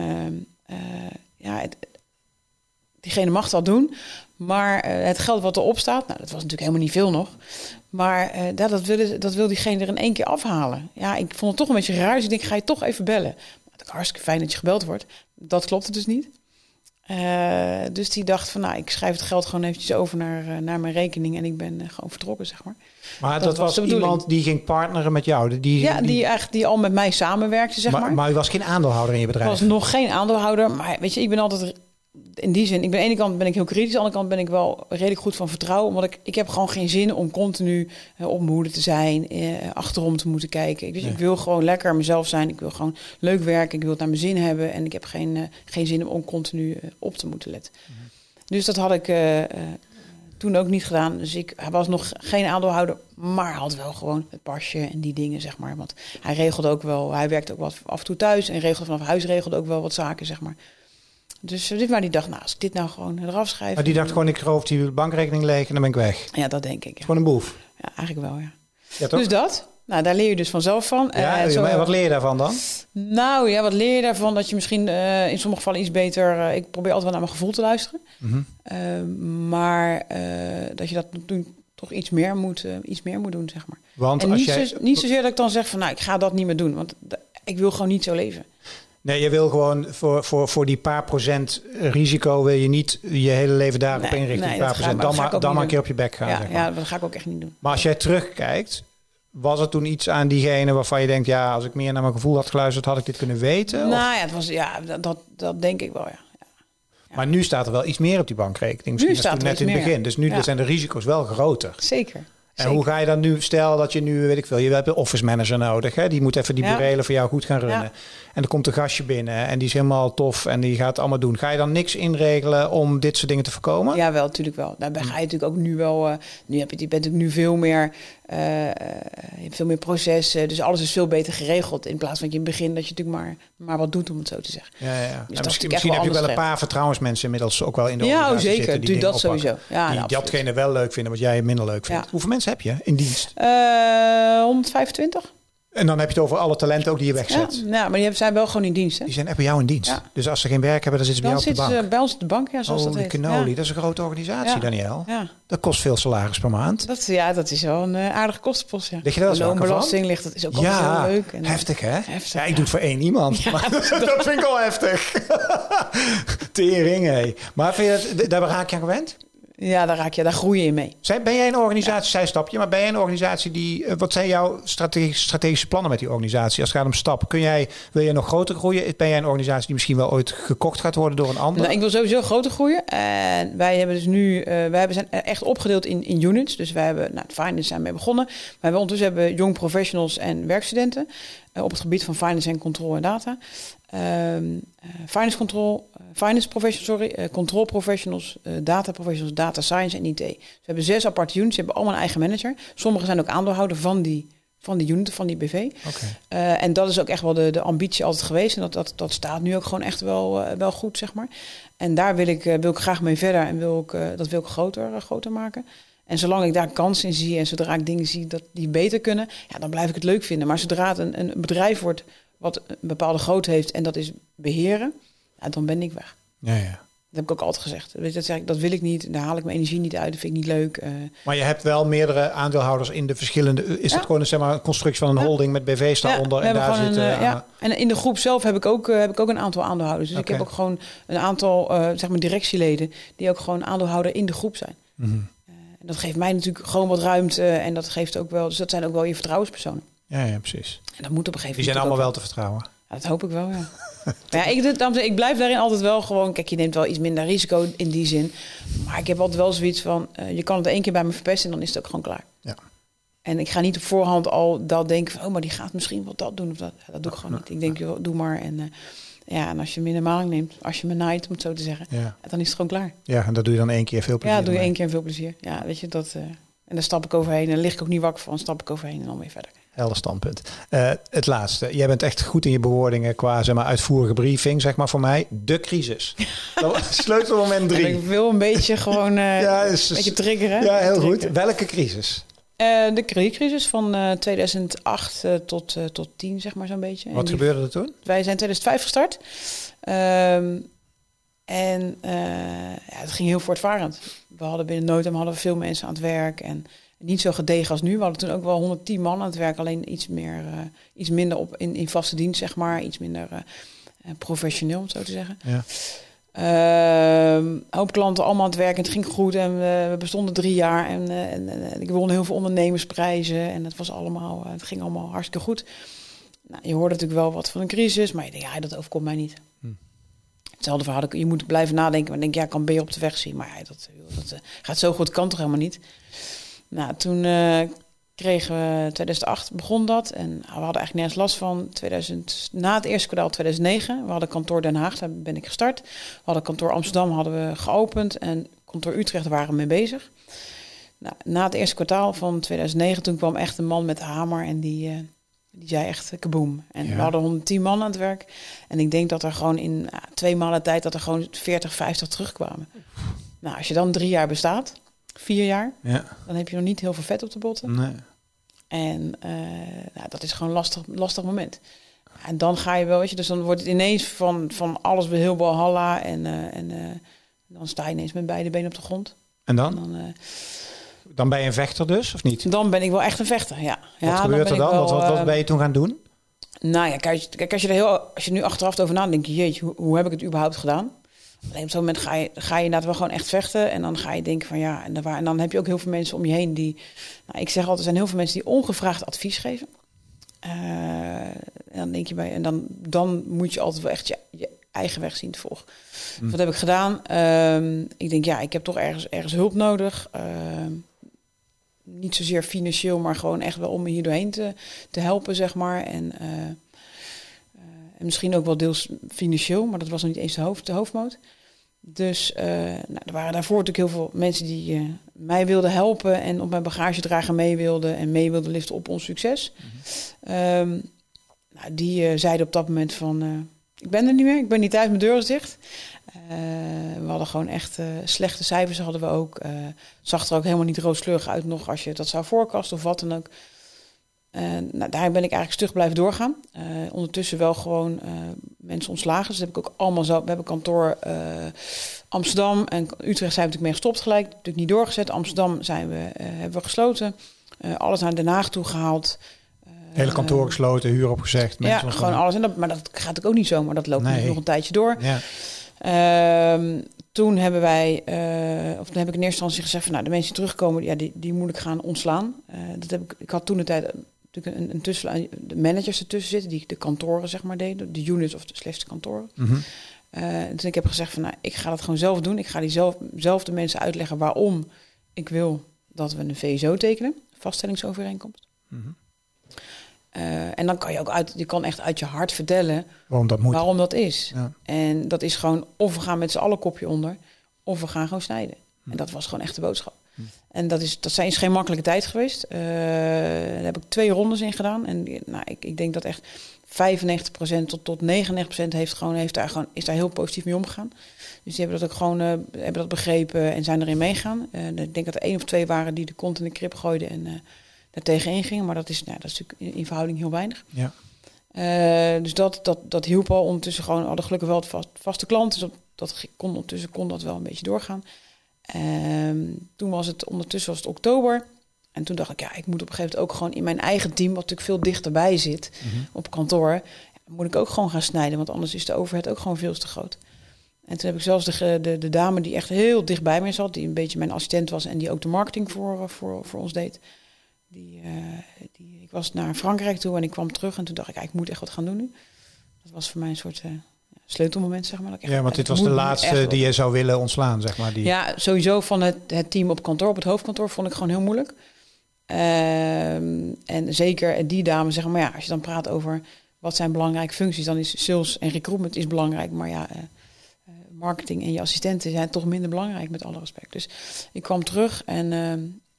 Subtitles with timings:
[0.66, 0.76] eh,
[1.36, 1.76] ja, het-
[3.00, 3.94] diegene mag dat doen.
[4.36, 7.28] Maar het geld wat erop staat, nou, dat was natuurlijk helemaal niet veel nog.
[7.90, 10.90] Maar dat, dat, wil, dat wil diegene er in één keer afhalen.
[10.92, 12.14] Ja, ik vond het toch een beetje raar.
[12.14, 13.34] Dus ik denk, ga je toch even bellen.
[13.86, 15.06] Hartstikke fijn dat je gebeld wordt.
[15.34, 16.28] Dat klopte dus niet.
[17.02, 20.56] Eh, dus die dacht van, nou, ik schrijf het geld gewoon eventjes over naar, eh,
[20.56, 21.36] naar mijn rekening.
[21.36, 22.74] En ik ben eh, gewoon vertrokken, zeg maar.
[23.20, 25.60] Maar dat, Dat was iemand die ging partneren met jou.
[25.60, 28.00] Die, Ja, die, eigenlijk, die al met mij samenwerkte, zeg maar.
[28.00, 29.50] maar, maar u was geen aandeelhouder in je Ik bedrijf.
[29.50, 31.74] was nog geen aandeelhouder, maar weet je, ik ben altijd
[32.34, 34.10] in die zin, ik ben aan de ene kant ben ik heel kritisch, aan de
[34.10, 35.88] andere kant ben ik wel redelijk goed van vertrouwen.
[35.88, 37.88] Omdat ik, ik heb gewoon geen zin om continu
[38.20, 40.86] uh, op mijn hoede te zijn, uh, achterom te moeten kijken.
[40.86, 42.48] Ik, dus ik wil gewoon lekker mezelf zijn.
[42.48, 43.74] Ik wil gewoon leuk werken.
[43.74, 44.72] Ik wil het naar mijn zin hebben.
[44.72, 47.72] En ik heb geen, uh, geen zin om continu op te moeten letten.
[47.86, 47.94] -hmm.
[48.44, 49.12] Dus dat had ik
[50.36, 51.18] toen ook niet gedaan.
[51.18, 55.12] Dus ik hij was nog geen aandeelhouder, maar had wel gewoon het pasje en die
[55.12, 55.76] dingen, zeg maar.
[55.76, 58.90] Want hij regelde ook wel, hij werkte ook wat af en toe thuis en regelde
[58.92, 60.56] vanaf huis regelde ook wel wat zaken, zeg maar.
[61.44, 63.74] Dus dit maar die dacht, nou, als ik dit nou gewoon eraf schrijf.
[63.74, 66.28] Maar die dacht gewoon, ik roof die bankrekening leeg en dan ben ik weg.
[66.32, 66.98] Ja, dat denk ik.
[66.98, 67.04] Ja.
[67.04, 67.56] Gewoon een boef.
[67.80, 68.52] Ja, eigenlijk wel, ja.
[68.98, 69.18] ja toch?
[69.18, 69.66] Dus dat.
[69.84, 71.12] Nou, daar leer je dus vanzelf van.
[71.16, 72.54] Ja, uh, zo, maar wat leer je daarvan dan?
[72.92, 74.34] Nou ja, wat leer je daarvan?
[74.34, 76.36] Dat je misschien uh, in sommige gevallen iets beter...
[76.36, 78.00] Uh, ik probeer altijd wel naar mijn gevoel te luisteren.
[78.18, 79.48] Mm -hmm.
[79.48, 80.06] maar
[80.74, 83.78] dat je dat doen, toch iets meer, moet, iets meer moet doen, zeg maar.
[83.94, 84.66] Want en als niet, jij...
[84.66, 85.78] zo, niet zozeer dat ik dan zeg van...
[85.78, 86.74] nou, ik ga dat niet meer doen.
[86.74, 86.94] Want
[87.44, 88.44] ik wil gewoon niet zo leven.
[89.02, 93.30] Nee, je wil gewoon voor, voor, voor die paar procent risico wil je niet je
[93.30, 94.48] hele leven daarop Nee, inrichten.
[94.48, 95.00] nee, paar procent.
[95.00, 96.28] Dan maar, dan maar een keer op je bek gaan.
[96.28, 96.60] ja, zeg maar.
[96.62, 97.56] ja, dat ga ik ook echt niet doen.
[97.58, 98.82] Maar als jij terugkijkt,
[99.30, 102.14] was er toen iets aan diegene waarvan je denkt, ja, als ik meer naar mijn
[102.14, 103.78] gevoel had geluisterd, had ik dit kunnen weten?
[103.82, 106.18] Of- Nou ja, het was, ja dat, dat, dat denk ik wel, ja.
[106.40, 107.16] ja.
[107.16, 108.96] Maar nu staat er wel iets meer op die bankrekening.
[108.96, 110.02] Misschien staat er toen net in het begin.
[110.02, 110.42] Dus nu Ja.
[110.42, 111.74] zijn de risico's wel groter.
[111.78, 112.20] Zeker.
[112.54, 112.72] En Zeker.
[112.72, 114.94] hoe ga je dan nu, stel dat je nu, weet ik veel, je hebt een
[114.94, 115.94] office manager nodig.
[115.94, 116.08] Hè?
[116.08, 117.92] Die moet even die burelen voor jou goed gaan runnen.
[118.34, 120.98] En er komt een gastje binnen en die is helemaal tof en die gaat het
[120.98, 121.38] allemaal doen.
[121.38, 123.96] Ga je dan niks inregelen om dit soort dingen te voorkomen?
[123.96, 124.74] Ja, wel, natuurlijk wel.
[124.78, 125.08] Daarbij Hm.
[125.08, 126.08] ga je natuurlijk ook nu wel...
[126.08, 126.14] eh,
[126.46, 127.92] nu heb je, je bent natuurlijk nu veel meer...
[128.32, 128.74] eh, eh,
[129.36, 130.48] je hebt veel meer processen.
[130.48, 131.86] Dus alles is veel beter geregeld.
[131.86, 134.10] In plaats van dat je in het begin dat je natuurlijk maar, maar wat doet,
[134.10, 134.72] om het zo te zeggen.
[134.78, 138.04] Ja, ja, is misschien heb je wel een paar vertrouwensmensen inmiddels ook wel in de
[138.04, 138.56] Ja, oh, zeker.
[138.64, 139.40] zitten die Doe dat oppakken.
[139.40, 139.74] sowieso.
[139.74, 142.06] Ja, die nou, datgene wel leuk vinden wat jij minder leuk vindt.
[142.10, 143.32] Hoeveel mensen heb je in dienst?
[143.34, 145.32] Eh, 125?
[145.72, 147.62] En dan heb je het over alle talenten ook die je Ja, wegzet.
[147.66, 148.98] nou, maar die zijn wel gewoon in dienst.
[148.98, 149.04] Hè?
[149.04, 149.90] Die zijn echt bij jou in dienst.
[149.90, 150.02] Ja.
[150.12, 151.74] Dus als ze geen werk hebben, dan zitten ze bij Dan jou op de zitten
[151.74, 151.84] bank.
[151.84, 153.20] ze bij ons op de bank, ja, zoals Holy dat heet.
[153.20, 153.56] cannoli, Ja.
[153.56, 154.58] dat is een grote organisatie, Ja.
[154.58, 155.04] Daniel.
[155.06, 155.28] Ja.
[155.46, 156.86] Dat kost veel salaris per maand.
[156.86, 158.90] Dat, ja, dat is wel een eh, aardige kostenpost.
[158.90, 159.00] Ja.
[159.02, 161.32] Lig je eens de loonbelasting ligt, dat is ook altijd Ja, heel leuk.
[161.32, 161.88] En, heftig hè?
[162.04, 162.54] Heftig, ja, ik ja.
[162.54, 163.44] doe het voor één iemand.
[163.52, 163.86] maar dat,
[164.26, 165.12] vind ik al heftig.
[166.52, 167.34] Tering, hé.
[167.54, 169.16] Maar vind je dat, daar raak je aan gewend?
[169.64, 170.96] Ja, daar raak je, daar groei je mee.
[171.24, 173.84] Ben jij een organisatie, zij stapje, maar ben jij een organisatie die...
[173.84, 177.28] eh, Wat zijn jouw strategische, strategische plannen met die organisatie als het gaat om stappen?
[177.28, 178.94] Kun jij, wil je nog groter groeien?
[178.96, 181.62] Ben jij een organisatie die misschien wel ooit gekocht gaat worden door een ander?
[181.62, 182.84] Nou, ik wil sowieso groter groeien.
[182.86, 186.56] En wij hebben dus nu, eh wij hebben zijn echt opgedeeld in, in units.
[186.56, 188.24] Dus wij hebben, nou, finance zijn mee begonnen.
[188.24, 191.08] Maar we hebben ondertussen hebben young professionals en werkstudenten
[191.54, 193.38] op het gebied van finance en control en data.
[193.86, 194.02] Ehm,
[194.80, 199.96] eh, finance control, eh, finance professionals, sorry, eh, control professionals, eh, data professionals, data science
[199.96, 200.18] en IT.
[200.18, 202.54] We hebben zes aparte units, die hebben allemaal een eigen manager.
[202.74, 204.26] Sommigen zijn ook aandeelhouder van die,
[204.58, 205.70] van die unit, van die BV.
[205.86, 206.16] Oké.
[206.28, 208.56] Eh, en dat is ook echt wel de, de ambitie altijd geweest.
[208.56, 211.28] En dat, dat, dat staat nu ook gewoon echt wel, eh, wel goed, zeg maar.
[211.82, 214.28] En daar wil ik, eh, wil ik graag mee verder en wil ik, eh, dat
[214.28, 215.66] wil ik groter, eh, groter maken.
[216.06, 219.00] En zolang ik daar kans in zie en zodra ik dingen zie dat die beter
[219.00, 220.48] kunnen, ja, dan blijf ik het leuk vinden.
[220.48, 222.04] Maar zodra het een, een bedrijf wordt
[222.36, 224.92] wat een bepaalde grootte heeft en dat is beheren,
[225.40, 226.16] ja, dan ben ik weg.
[226.38, 226.80] Ja, ja.
[227.10, 227.92] Dat heb ik ook altijd gezegd.
[227.92, 229.12] Weet je, dat, zeg ik, dat wil ik niet.
[229.12, 230.12] Daar haal ik mijn energie niet uit.
[230.12, 230.76] Dat vind ik niet leuk.
[230.76, 230.90] Eh,
[231.24, 233.80] Maar je hebt wel meerdere aandeelhouders in de verschillende...
[233.80, 233.96] Is Ja.
[233.96, 236.42] dat gewoon een, zeg maar, een constructie van een holding met BV's daaronder?
[236.42, 237.02] en daar zitten...
[237.02, 237.44] een, eh, ja.
[237.58, 240.10] En in de groep zelf heb ik ook, eh, heb ik ook een aantal aandeelhouders.
[240.10, 244.14] Dus ik heb ook gewoon een aantal eh, zeg maar directieleden die ook gewoon aandeelhouder
[244.14, 244.74] in de groep zijn.
[244.94, 245.18] Mhm.
[245.82, 248.48] En dat geeft mij natuurlijk gewoon wat ruimte en dat geeft ook wel.
[248.48, 249.82] Dus dat zijn ook wel je vertrouwenspersonen.
[250.06, 250.80] Ja, ja, precies.
[250.96, 252.00] En dat moet op een gegeven Die zijn moment.
[252.02, 252.68] allemaal wel te vertrouwen.
[252.88, 253.68] Ja, dat hoop ik wel, ja.
[254.04, 254.64] maar ja, ik,
[254.96, 256.32] ik blijf daarin altijd wel gewoon...
[256.32, 258.32] Kijk, je neemt wel iets minder risico in die zin.
[258.84, 260.08] Maar ik heb altijd wel zoiets van...
[260.12, 262.00] eh, je kan het één keer bij me verpesten en dan is het ook gewoon
[262.02, 262.24] klaar.
[262.40, 262.54] Ja.
[263.22, 265.24] En ik ga niet op voorhand al dat denken van...
[265.26, 266.72] oh, maar die gaat misschien wel dat doen of dat.
[266.92, 267.50] Dat doe ik gewoon niet.
[267.50, 268.40] Ik denk, joh, doe maar.
[268.40, 268.66] En, eh,
[269.36, 271.86] ja, en als je maling neemt, als je me naait, om het zo te zeggen...
[271.88, 272.16] Ja.
[272.28, 272.92] dan is het gewoon klaar.
[273.04, 274.90] ja, en dat doe je dan één keer veel plezier Ja, doe je één keer
[274.90, 275.34] veel plezier.
[275.40, 276.06] Ja, weet je, dat...
[276.14, 277.50] eh, en daar stap ik overheen.
[277.50, 278.38] En lig ik ook niet wakker van.
[278.38, 279.50] Stap ik overheen en dan weer verder.
[279.70, 280.42] Helder standpunt.
[280.68, 281.76] Eh, het laatste.
[281.76, 285.00] Jij bent echt goed in je bewoordingen qua zeg maar, uitvoerige briefing, zeg maar voor
[285.00, 285.26] mij.
[285.30, 286.14] De crisis.
[286.90, 287.86] Sleutelmoment En drie.
[287.96, 289.12] ik wil een beetje gewoon...
[289.14, 290.62] Ja, is- een beetje triggeren.
[290.64, 291.22] Ja, heel goed.
[291.32, 292.24] Welke crisis?
[292.56, 297.08] Eh, de kredietcrisis van eh, 2008 eh, tot, eh, tot 10, zeg maar zo'n beetje.
[297.08, 297.92] En Wat die- gebeurde er toen?
[298.02, 299.18] Wij zijn 2005 gestart.
[299.80, 300.56] Ehm,
[301.44, 304.00] en ja, het ging heel voortvarend.
[304.38, 306.40] We hadden binnen no time hadden veel mensen aan het werk.
[306.40, 306.66] En
[306.98, 307.96] niet zo gedegen als nu.
[307.96, 309.58] We hadden toen ook wel 110 man aan het werk.
[309.58, 310.42] Alleen iets, meer,
[310.94, 312.82] iets minder op, in, in vaste dienst, zeg maar.
[312.82, 313.28] Iets minder
[314.18, 315.38] professioneel, om het zo te zeggen.
[315.44, 315.64] Ja.
[316.32, 320.34] Een hoop klanten allemaal aan het werk en het ging goed en we, we bestonden
[320.34, 324.44] drie jaar en, eh, en, en, ik won heel veel ondernemersprijzen en het was allemaal,
[324.44, 325.64] eh, het ging allemaal hartstikke goed.
[326.48, 329.04] Nou, je hoorde natuurlijk wel wat van een crisis, maar je denkt, ja, dat overkomt
[329.04, 329.34] mij niet.
[329.60, 329.72] Hm.
[330.50, 331.16] hetzelfde verhaal.
[331.16, 332.10] Je moet blijven nadenken.
[332.10, 333.36] Maar denk, ja, ik kan B op de weg zien.
[333.36, 335.80] Maar ja, dat, dat gaat zo goed, kan toch helemaal niet.
[336.68, 337.24] Nou, toen
[338.14, 341.68] kregen we 2008 begon dat en we hadden eigenlijk nergens last van.
[341.72, 345.80] 2000, na het eerste kwartaal 2009, we hadden kantoor Den Haag, daar ben ik gestart.
[345.80, 350.10] We hadden kantoor Amsterdam hadden we geopend en kantoor Utrecht waren we mee bezig.
[350.98, 354.60] Nou, na het eerste kwartaal van 2009, toen kwam echt een man met hamer en
[354.60, 354.98] die, uh,
[355.50, 356.64] die zei echt kaboom.
[356.70, 358.24] En we hadden 110 man aan het werk.
[358.68, 362.08] En ik denk dat er gewoon in twee maanden tijd dat er gewoon 40, 50
[362.08, 362.68] terugkwamen.
[363.38, 364.72] Nou, als je dan drie jaar bestaat,
[365.14, 366.04] vier jaar, ja.
[366.26, 367.74] dan heb je nog niet heel veel vet op de botten.
[367.74, 367.94] Nee.
[368.68, 369.30] En uh,
[369.94, 371.60] nou, dat is gewoon een lastig, lastig moment.
[372.26, 375.06] En dan ga je wel, weet je, dus dan wordt het ineens van, van alles
[375.08, 376.02] weer heel balhalla.
[376.02, 376.90] En, uh, en uh,
[377.46, 379.14] dan sta je ineens met beide benen op de grond.
[379.44, 379.76] En dan?
[379.76, 380.14] En dan,
[381.04, 382.50] dan, ben je een vechter dus, of niet?
[382.50, 383.78] Dan ben ik wel echt een vechter, ja.
[384.00, 384.70] Wat ja, gebeurt dan er dan?
[384.70, 386.00] Wel, wat, wat, wat ben je toen gaan doen?
[386.60, 389.26] Nou ja, kijk, kijk als, je er heel, als je nu achteraf over nadenkt, denk
[389.26, 390.90] je, jeetje, hoe, hoe heb ik het überhaupt gedaan?
[391.50, 393.70] Alleen op zo'n moment ga je, ga je inderdaad wel gewoon echt vechten.
[393.70, 395.90] En dan ga je denken van ja, en, en dan heb je ook heel veel
[395.90, 396.76] mensen om je heen die.
[397.26, 399.68] Nou, ik zeg altijd, er zijn heel veel mensen die ongevraagd advies geven.
[400.46, 400.52] Uh,
[401.70, 404.48] en dan denk je bij, en dan, dan moet je altijd wel echt je, je
[404.70, 405.66] eigen weg zien te volgen.
[406.18, 406.30] Hm.
[406.30, 407.02] Wat heb ik gedaan?
[407.10, 410.10] Uh, ik denk, ja, ik heb toch ergens, ergens hulp nodig.
[410.16, 410.22] Uh,
[411.82, 414.54] niet zozeer financieel, maar gewoon echt wel om me hier doorheen te,
[414.90, 415.82] te helpen, zeg maar.
[415.82, 416.28] En uh,
[418.02, 420.72] en misschien ook wel deels financieel, maar dat was nog niet eens de, hoofd, de
[420.72, 421.18] hoofdmoot.
[421.80, 426.20] Dus uh, nou, er waren daarvoor natuurlijk heel veel mensen die uh, mij wilden helpen
[426.20, 429.52] en op mijn bagagedrager mee wilden en mee wilden liften op ons succes.
[429.56, 430.82] Mm um,
[431.50, 434.60] nou, die uh, zeiden op dat moment van, ik ben er niet meer, ik ben
[434.60, 435.58] niet thuis, mijn deur is dicht.
[437.00, 439.40] we hadden gewoon echt slechte cijfers, hadden we ook.
[440.02, 443.00] zag er ook helemaal niet rooskleurig uit nog als je dat zou voorkasten of wat
[443.00, 443.28] dan ook.
[444.72, 446.34] Nou, daar ben ik eigenlijk stug blijven doorgaan.
[446.56, 446.62] Uh,
[446.92, 448.10] ondertussen wel gewoon uh,
[448.56, 449.26] mensen ontslagen.
[449.26, 450.20] Dus dat heb ik ook allemaal zo.
[450.20, 450.98] We hebben kantoor
[452.08, 454.24] Amsterdam en Utrecht zijn we natuurlijk mee gestopt gelijk.
[454.24, 455.10] Natuurlijk niet doorgezet.
[455.10, 457.14] Amsterdam zijn we, hebben we gesloten.
[457.76, 459.18] alles naar Den Haag toe gehaald.
[459.92, 461.56] Hele kantoor gesloten, huur opgezegd.
[461.58, 462.34] Ja, gewoon alles.
[462.34, 463.62] En dat, maar dat gaat ook niet zo.
[463.62, 464.26] Maar dat loopt nee.
[464.26, 464.96] nog een tijdje door.
[464.98, 465.20] Ja.
[465.78, 466.80] Ehm,
[467.12, 468.02] toen hebben wij,
[468.80, 470.94] of dan heb ik in eerste instantie gezegd van nou, de mensen die terugkomen, ja,
[470.94, 472.34] die, die moet ik gaan ontslaan.
[472.78, 473.92] dat heb ik, ik had toen de tijd
[474.32, 478.34] een, een tussen, de managers ertussen zitten, die de kantoren zeg maar deden, de units
[478.34, 479.30] of de slechtste kantoren.
[479.34, 479.62] Mm -hmm.
[480.22, 482.38] uh, dus ik heb gezegd van, nou, ik ga dat gewoon zelf doen.
[482.38, 484.68] Ik ga die zelf, zelf de mensen uitleggen waarom
[485.12, 488.46] ik wil dat we een VSO tekenen, vaststellingsovereenkomst.
[488.68, 488.96] Mm -hmm.
[490.16, 493.26] uh, en dan kan je ook uit, je kan echt uit je hart vertellen waarom
[493.26, 493.54] dat, moet.
[493.54, 494.32] Waarom dat is.
[494.34, 494.52] Ja.
[494.62, 497.16] En dat is gewoon, of we gaan met z'n allen kopje onder,
[497.62, 498.56] of we gaan gewoon snijden.
[498.82, 498.92] Mm.
[498.92, 499.94] En dat was gewoon echt de boodschap.
[500.50, 502.44] En dat is, dat is geen makkelijke tijd geweest.
[502.44, 504.86] Uh, daar heb ik twee rondes in gedaan.
[504.86, 506.22] En nou, ik, ik denk dat echt
[506.72, 506.74] 95%
[507.66, 508.06] tot, tot 99%
[508.68, 510.90] heeft gewoon, heeft daar gewoon, is daar heel positief mee omgegaan.
[511.42, 514.48] Dus die hebben dat ook gewoon uh, hebben dat begrepen en zijn erin meegaan.
[514.52, 516.74] Uh, ik denk dat er één of twee waren die de kont in de krip
[516.74, 517.32] gooiden en uh,
[517.90, 518.64] daar tegenin gingen.
[518.64, 520.64] Maar dat is, nou, dat is natuurlijk in, verhouding heel weinig.
[520.70, 520.92] Ja.
[522.18, 523.44] dus dat, dat, dat hielp al.
[523.44, 525.60] Ondertussen gewoon hadden gelukkig wel vast, vaste klanten.
[525.60, 528.04] Dus dat, dat kon, ondertussen kon dat wel een beetje doorgaan.
[528.76, 531.46] Um, toen was het ondertussen was het oktober.
[531.92, 533.80] En toen dacht ik, ja, ik moet op een gegeven moment ook gewoon in mijn
[533.80, 536.06] eigen team, wat natuurlijk veel dichterbij zit mm-hmm.
[536.12, 536.82] op kantoor,
[537.26, 539.86] moet ik ook gewoon gaan snijden, want anders is de overheid ook gewoon veel te
[539.86, 540.18] groot.
[540.84, 543.52] En toen heb ik zelfs de, de, de dame die echt heel dicht bij mij
[543.52, 546.60] zat, die een beetje mijn assistent was en die ook de marketing voor, voor, voor
[546.60, 547.00] ons deed.
[547.68, 548.10] Die, uh,
[548.72, 551.22] die, ik was naar Frankrijk toe en ik kwam terug en toen dacht ik, ja,
[551.22, 552.12] ik moet echt wat gaan doen nu.
[552.82, 553.72] Dat was voor mij een soort uh,
[554.26, 555.16] sleutelmoment, zeg maar.
[555.18, 557.92] ja, want dit was de laatste die je zou willen ontslaan, zeg maar.
[557.92, 558.04] Die...
[558.04, 561.20] Ja, sowieso van het, het team op kantoor, op het hoofdkantoor, vond ik gewoon heel
[561.20, 561.54] moeilijk.
[562.26, 566.20] Um, en zeker die dame zeggen, maar ja, als je dan praat over
[566.58, 570.02] wat zijn belangrijke functies, dan is sales en recruitment is belangrijk, maar ja, uh,
[570.90, 573.72] marketing en je assistenten zijn toch minder belangrijk met alle respect.
[573.72, 573.88] Dus
[574.32, 575.32] ik kwam terug en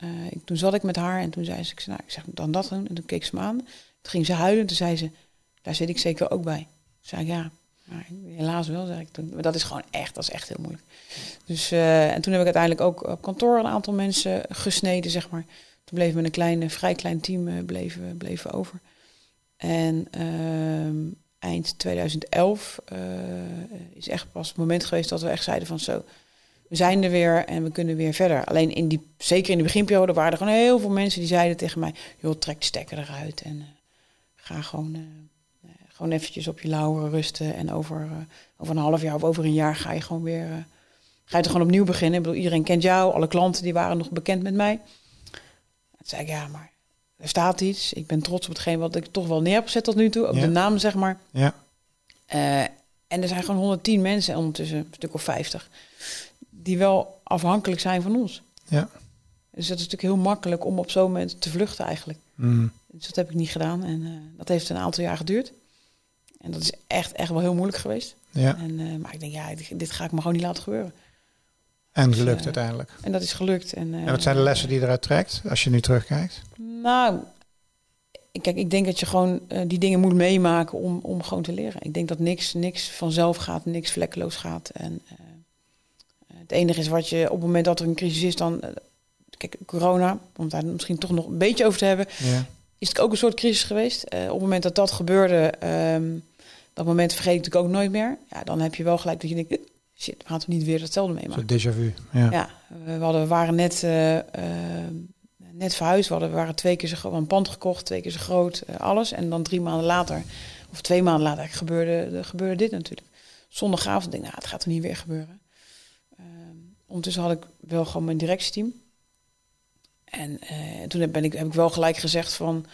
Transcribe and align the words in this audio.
uh, 0.04 0.10
ik, 0.30 0.46
toen 0.46 0.58
zat 0.58 0.74
ik 0.74 0.84
met 0.84 0.96
haar 0.96 1.22
en 1.22 1.30
toen 1.30 1.46
zei 1.46 1.64
ze, 1.64 1.72
ik 1.72 1.86
nou, 1.88 2.00
ik 2.06 2.12
zeg 2.12 2.24
dan 2.28 2.52
dat 2.52 2.70
doen. 2.70 2.88
En 2.88 2.96
toen 2.96 3.06
keek 3.06 3.26
ze 3.26 3.36
me 3.36 3.42
aan. 3.42 3.58
Toen 4.02 4.12
ging 4.12 4.26
ze 4.26 4.34
huilen. 4.34 4.66
Toen 4.66 4.76
zei 4.76 4.98
ze, 4.98 5.10
daar 5.62 5.76
zit 5.76 5.90
ik 5.90 5.98
zeker 5.98 6.32
ook 6.32 6.44
bij. 6.44 6.68
Toen 6.68 6.68
zei 7.02 7.22
ik, 7.22 7.28
ja, 7.28 7.52
helaas 8.36 8.68
wel, 8.68 8.86
zeg 8.86 9.00
ik 9.00 9.10
toen. 9.12 9.30
Maar 9.34 9.42
dat 9.42 9.56
is 9.56 9.64
gewoon 9.64 9.84
echt, 9.92 10.16
dat 10.16 10.24
is 10.24 10.30
echt 10.30 10.48
heel 10.48 10.58
moeilijk. 10.60 10.84
Dus, 11.46 11.72
uh, 11.72 12.12
en 12.12 12.22
toen 12.22 12.34
heb 12.34 12.42
ik 12.42 12.56
uiteindelijk 12.56 12.82
ook 12.82 13.08
op 13.08 13.22
kantoor 13.22 13.60
een 13.60 13.68
aantal 13.68 13.94
mensen 13.94 14.44
gesneden, 14.50 15.12
zeg 15.12 15.30
maar. 15.30 15.46
Toen 15.84 15.98
bleven 15.98 16.16
we 16.16 16.22
met 16.22 16.26
een 16.26 16.32
klein, 16.32 16.70
vrij 16.70 16.96
klein 16.96 17.20
team 17.20 17.48
uh, 17.48 17.64
bleven, 17.66 18.18
bleven 18.18 18.52
over. 18.52 18.80
En 19.58 20.08
uh, 20.18 21.12
eind 21.40 21.80
2011 21.80 22.80
uh, 22.94 23.00
is 23.94 24.08
echt 24.08 24.32
pas 24.32 24.48
het 24.48 24.58
moment 24.58 24.86
geweest 24.86 25.10
dat 25.10 25.22
we 25.22 25.30
echt 25.30 25.44
zeiden 25.44 25.68
van 25.68 25.80
zo, 25.80 26.04
we 26.70 26.76
zijn 26.76 27.04
er 27.04 27.10
weer 27.10 27.46
en 27.46 27.64
we 27.64 27.72
kunnen 27.72 27.96
weer 27.96 28.14
verder. 28.14 28.46
Alleen 28.46 28.74
in 28.74 28.88
die, 28.88 29.14
zeker 29.18 29.52
in 29.52 29.58
de 29.58 29.64
beginperiode 29.64 30.14
waren 30.14 30.32
er 30.32 30.38
gewoon 30.38 30.54
heel 30.54 30.80
veel 30.80 30.90
mensen 30.90 31.20
die 31.20 31.30
zeiden 31.30 31.58
tegen 31.58 31.80
mij, 31.80 31.94
joh, 32.20 32.36
trek 32.36 32.60
de 32.60 32.66
stekker 32.66 32.98
eruit 32.98 33.42
en 33.42 33.66
ga 34.36 34.62
gewoon 34.62 34.98
gewoon 35.94 36.12
eventjes 36.12 36.48
op 36.48 36.60
je 36.60 36.68
lauweren 36.68 37.10
rusten. 37.10 37.56
En 37.56 37.72
over, 37.72 38.00
uh, 38.00 38.12
over 38.58 38.76
een 38.76 38.82
half 38.82 39.02
jaar 39.02 39.16
of 39.16 39.24
over 39.24 39.44
een 39.44 39.54
jaar 39.54 39.76
ga 39.76 39.92
je 39.92 40.02
gewoon 40.02 40.24
weer. 40.24 40.48
Uh, 40.48 40.56
ga 41.26 41.38
je 41.38 41.44
er 41.44 41.50
gewoon 41.50 41.66
opnieuw 41.66 41.86
beginnen. 41.86 42.18
Ik 42.18 42.24
bedoel, 42.24 42.38
iedereen 42.38 42.64
kent 42.64 42.82
jou. 42.82 43.14
Alle 43.14 43.28
klanten 43.28 43.64
die 43.64 43.74
waren 43.74 43.98
nog 43.98 44.10
bekend 44.10 44.44
met 44.44 44.54
mij. 44.54 44.80
Toen 45.98 46.06
zei 46.06 46.22
ik, 46.22 46.28
ja, 46.28 46.48
maar 46.48 46.72
er 47.18 47.28
staat 47.28 47.62
iets. 47.62 47.94
Ik 47.94 48.08
ben 48.08 48.22
trots 48.22 48.48
op 48.48 48.54
hetgeen 48.54 48.80
wat 48.80 48.96
ik 48.96 49.06
toch 49.06 49.28
wel 49.28 49.42
neer 49.42 49.54
heb 49.54 49.64
gezet 49.64 49.84
tot 49.84 49.96
nu 49.96 50.10
toe. 50.10 50.28
Op 50.28 50.40
de 50.40 50.48
naam, 50.48 50.78
zeg 50.78 50.96
maar. 50.96 51.20
Ja. 51.32 51.54
Uh, 52.34 52.62
En 53.08 53.22
er 53.22 53.28
zijn 53.28 53.44
gewoon 53.44 53.60
110 53.60 54.02
mensen 54.02 54.38
ondertussen, 54.38 54.78
een 54.78 54.88
stuk 54.92 55.14
of 55.14 55.24
50, 55.24 55.70
die 56.50 56.78
wel 56.78 57.20
afhankelijk 57.24 57.82
zijn 57.82 58.02
van 58.02 58.16
ons. 58.16 58.42
Ja. 58.68 58.90
Dus 59.52 59.68
dat 59.68 59.78
is 59.78 59.84
natuurlijk 59.84 60.02
heel 60.02 60.24
makkelijk 60.24 60.66
om 60.66 60.80
op 60.80 60.92
zo'n 60.92 61.04
moment 61.04 61.42
te 61.42 61.50
vluchten 61.50 61.86
eigenlijk. 61.86 62.20
Mm. 62.36 62.72
Dus 62.88 63.08
dat 63.08 63.16
heb 63.16 63.30
ik 63.30 63.36
niet 63.36 63.50
gedaan 63.50 63.84
en 63.84 64.04
eh, 64.06 64.38
dat 64.38 64.48
heeft 64.48 64.70
een 64.70 64.78
aantal 64.78 65.04
jaar 65.04 65.18
geduurd. 65.18 65.52
En 66.44 66.52
dat 66.52 66.62
is 66.62 66.72
echt, 66.88 67.12
echt 67.12 67.30
wel 67.30 67.40
heel 67.40 67.54
moeilijk 67.54 67.78
geweest. 67.78 68.16
Ja. 68.32 68.56
En, 68.58 68.80
eh, 68.80 68.96
maar 69.02 69.14
ik 69.14 69.20
denk, 69.20 69.32
ja, 69.34 69.56
dit, 69.56 69.80
dit 69.80 69.92
ga 69.92 70.04
ik 70.06 70.12
me 70.12 70.18
gewoon 70.18 70.34
niet 70.34 70.42
laten 70.42 70.64
gebeuren. 70.64 70.94
En 71.92 72.14
gelukt 72.14 72.40
eh, 72.40 72.46
uiteindelijk. 72.46 72.92
En 73.02 73.12
dat 73.12 73.22
is 73.22 73.34
gelukt. 73.34 73.74
En, 73.74 73.94
eh, 73.94 74.00
En 74.00 74.06
wat 74.12 74.22
zijn 74.22 74.36
de 74.36 74.42
lessen 74.42 74.68
die 74.68 74.78
je 74.78 74.84
eruit 74.84 75.02
trekt 75.02 75.42
als 75.50 75.64
je 75.64 75.70
nu 75.70 75.82
terugkijkt? 75.82 76.42
Nou, 76.82 77.20
kijk, 78.42 78.56
ik 78.56 78.70
denk 78.70 78.86
dat 78.86 79.00
je 79.00 79.06
gewoon 79.06 79.40
eh, 79.48 79.62
die 79.68 79.80
dingen 79.80 80.00
moet 80.00 80.14
meemaken 80.14 80.78
om, 80.78 81.00
om 81.04 81.24
gewoon 81.24 81.44
te 81.44 81.52
leren. 81.54 81.82
Ik 81.82 81.94
denk 81.94 82.08
dat 82.08 82.20
niks, 82.20 82.54
niks 82.54 82.90
vanzelf 82.90 83.38
gaat, 83.38 83.66
niks 83.66 83.92
vlekkeloos 83.92 84.36
gaat. 84.36 84.70
En 84.70 85.02
eh, 85.08 85.16
het 86.38 86.52
enige 86.52 86.80
is 86.80 86.88
wat 86.88 87.10
je 87.10 87.24
op 87.26 87.32
het 87.38 87.46
moment 87.46 87.66
dat 87.66 87.80
er 87.80 87.88
een 87.88 87.96
crisis 87.96 88.24
is, 88.24 88.36
dan. 88.36 88.62
eh, 88.62 88.70
kijk, 89.38 89.56
corona, 89.66 90.18
om 90.36 90.50
daar 90.50 90.66
misschien 90.66 90.98
toch 90.98 91.12
nog 91.12 91.26
een 91.28 91.38
beetje 91.38 91.66
over 91.66 91.80
te 91.80 91.86
hebben, 91.86 92.08
Ja. 92.20 92.46
is 92.78 92.88
het 92.90 93.00
ook 93.00 93.12
een 93.12 93.18
soort 93.18 93.34
crisis 93.36 93.64
geweest. 93.64 94.04
Eh, 94.04 94.24
op 94.24 94.30
het 94.32 94.42
moment 94.42 94.64
dat 94.64 94.76
dat 94.76 94.92
gebeurde, 94.92 95.46
ehm, 95.60 96.04
dat 96.74 96.86
moment 96.86 97.14
vergeet 97.14 97.34
ik 97.34 97.38
natuurlijk 97.38 97.66
ook 97.66 97.72
nooit 97.72 97.92
meer. 97.92 98.18
Ja, 98.30 98.44
dan 98.44 98.60
heb 98.60 98.76
je 98.76 98.84
wel 98.84 98.98
gelijk 98.98 99.22
dat 99.22 99.30
je 99.30 99.36
denkt, 99.36 99.58
shit, 99.96 100.16
we 100.18 100.28
gaan 100.28 100.40
toch 100.40 100.48
niet 100.48 100.64
weer 100.64 100.82
hetzelfde 100.82 101.14
meemaken. 101.14 101.60
Zo'n 101.60 101.72
déjà 101.72 101.76
vu. 101.76 101.94
Ja. 102.12 102.32
Ja, 102.32 102.50
we, 102.86 102.92
hadden, 102.92 103.22
we 103.22 103.28
waren 103.28 103.56
net, 103.56 103.84
eh, 103.84 104.18
eh, 104.18 104.92
net 105.52 105.76
verhuisd. 105.76 106.08
We, 106.08 106.14
hadden, 106.14 106.32
we 106.32 106.36
waren 106.36 106.56
twee 106.56 106.76
keer 106.76 106.90
zo 106.90 106.96
groot, 106.96 107.14
een 107.14 107.28
pand 107.28 107.48
gekocht, 107.48 107.86
twee 107.86 108.02
keer 108.02 108.12
zo 108.12 108.20
groot, 108.20 108.64
eh, 108.68 108.76
alles. 108.76 109.12
En 109.12 109.30
dan 109.30 109.44
drie 109.44 109.62
maanden 109.62 109.86
later, 109.86 110.24
of 110.72 110.82
twee 110.82 111.04
maanden 111.04 111.24
later, 111.24 111.48
gebeurde, 111.48 112.24
gebeurde 112.24 112.56
dit 112.56 112.72
natuurlijk. 112.72 113.08
Zondagavond 113.50 114.12
denk 114.12 114.24
ik, 114.24 114.30
nou, 114.30 114.42
het 114.42 114.52
gaat 114.52 114.64
er 114.64 114.70
niet 114.70 114.82
weer 114.82 114.96
gebeuren. 114.96 115.42
Ehm, 116.18 116.58
ondertussen 116.86 117.24
had 117.24 117.32
ik 117.32 117.44
wel 117.60 117.86
gewoon 117.86 118.06
mijn 118.06 118.18
directieteam. 118.18 118.74
En 120.04 120.40
toen 120.88 121.02
heb, 121.02 121.12
ben 121.12 121.24
ik, 121.24 121.34
heb 121.34 121.46
ik 121.46 121.54
wel 121.54 121.70
gelijk 121.70 121.98
gezegd 121.98 122.34
van... 122.34 122.66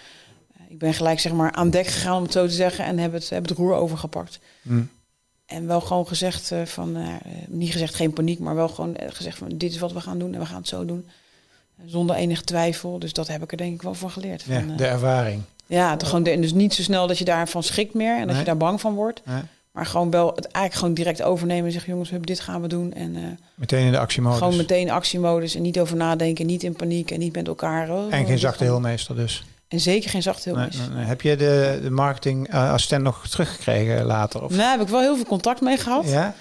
ik 0.69 0.77
ben 0.79 0.93
gelijk 0.93 1.19
zeg 1.19 1.31
maar 1.31 1.51
aan 1.51 1.69
dek 1.69 1.87
gegaan, 1.87 2.17
om 2.17 2.23
het 2.23 2.31
zo 2.31 2.45
te 2.47 2.53
zeggen. 2.53 2.85
En 2.85 2.97
heb 2.97 3.13
het, 3.13 3.29
heb 3.29 3.47
het 3.47 3.57
roer 3.57 3.73
overgepakt. 3.75 4.39
Mm. 4.61 4.89
En 5.45 5.67
wel 5.67 5.81
gewoon 5.81 6.07
gezegd 6.07 6.51
eh, 6.51 6.65
van, 6.65 6.95
eh, 6.95 7.07
niet 7.47 7.71
gezegd 7.71 7.95
geen 7.95 8.13
paniek, 8.13 8.39
maar 8.39 8.55
wel 8.55 8.67
gewoon 8.69 8.95
eh, 8.95 9.07
gezegd 9.11 9.37
van 9.37 9.47
dit 9.49 9.71
is 9.71 9.79
wat 9.79 9.91
we 9.93 10.01
gaan 10.01 10.19
doen 10.19 10.33
en 10.33 10.39
we 10.39 10.45
gaan 10.45 10.57
het 10.57 10.67
zo 10.67 10.85
doen. 10.85 11.07
Zonder 11.85 12.15
enige 12.15 12.43
twijfel. 12.43 12.99
Dus 12.99 13.13
dat 13.13 13.27
heb 13.27 13.43
ik 13.43 13.51
er 13.51 13.57
denk 13.57 13.73
ik 13.73 13.81
wel 13.81 13.93
van 13.93 14.09
geleerd. 14.11 14.43
Ja, 14.47 14.59
Van, 14.59 14.75
de 14.75 14.85
ervaring. 14.85 15.41
ja, 15.65 15.95
gewoon 15.97 16.23
de- 16.23 16.39
dus 16.39 16.53
niet 16.53 16.73
zo 16.73 16.81
snel 16.81 17.07
dat 17.07 17.17
je 17.17 17.25
daarvan 17.25 17.63
schrikt 17.63 17.93
meer 17.93 18.17
en 18.19 18.27
dat 18.27 18.37
je 18.37 18.43
daar 18.43 18.57
bang 18.57 18.81
van 18.81 18.93
wordt. 18.93 19.21
Maar 19.71 19.85
gewoon 19.85 20.09
wel 20.11 20.27
het 20.27 20.45
eigenlijk 20.45 20.75
gewoon 20.75 20.93
direct 20.93 21.21
overnemen 21.21 21.65
en 21.65 21.71
zeggen 21.71 21.91
jongens, 21.91 22.09
hup, 22.09 22.25
dit 22.25 22.39
gaan 22.39 22.61
we 22.61 22.67
doen. 22.67 22.93
En 22.93 23.39
Meteen 23.55 23.85
in 23.85 23.91
de 23.91 23.99
actiemodus. 23.99 24.37
gewoon 24.39 24.55
meteen 24.57 24.89
actiemodus 24.89 25.55
en 25.55 25.61
niet 25.61 25.79
over 25.79 25.95
nadenken, 25.95 26.45
niet 26.45 26.63
in 26.63 26.73
paniek 26.73 27.11
en 27.11 27.19
niet 27.19 27.33
met 27.35 27.47
elkaar. 27.47 27.89
oh, 27.89 28.13
en 28.13 28.25
geen 28.25 28.39
zachte 28.39 28.63
heelmeester 28.63 29.15
dus. 29.15 29.43
En 29.69 29.79
zeker 29.79 30.09
geen 30.09 30.21
zachte 30.21 30.49
heel 30.49 30.57
nee, 30.57 30.69
nee. 30.93 31.05
Heb 31.05 31.21
je 31.21 31.35
de, 31.35 31.79
de 31.81 31.89
marketingassistent 31.89 33.03
nog 33.03 33.27
teruggekregen 33.27 34.05
later? 34.05 34.43
Of? 34.43 34.51
Nou, 34.51 34.69
heb 34.71 34.81
ik 34.81 34.87
wel 34.87 34.99
heel 35.01 35.15
veel 35.15 35.25
contact 35.25 35.61
mee 35.61 35.77
gehad. 35.77 36.09
Ja? 36.09 36.33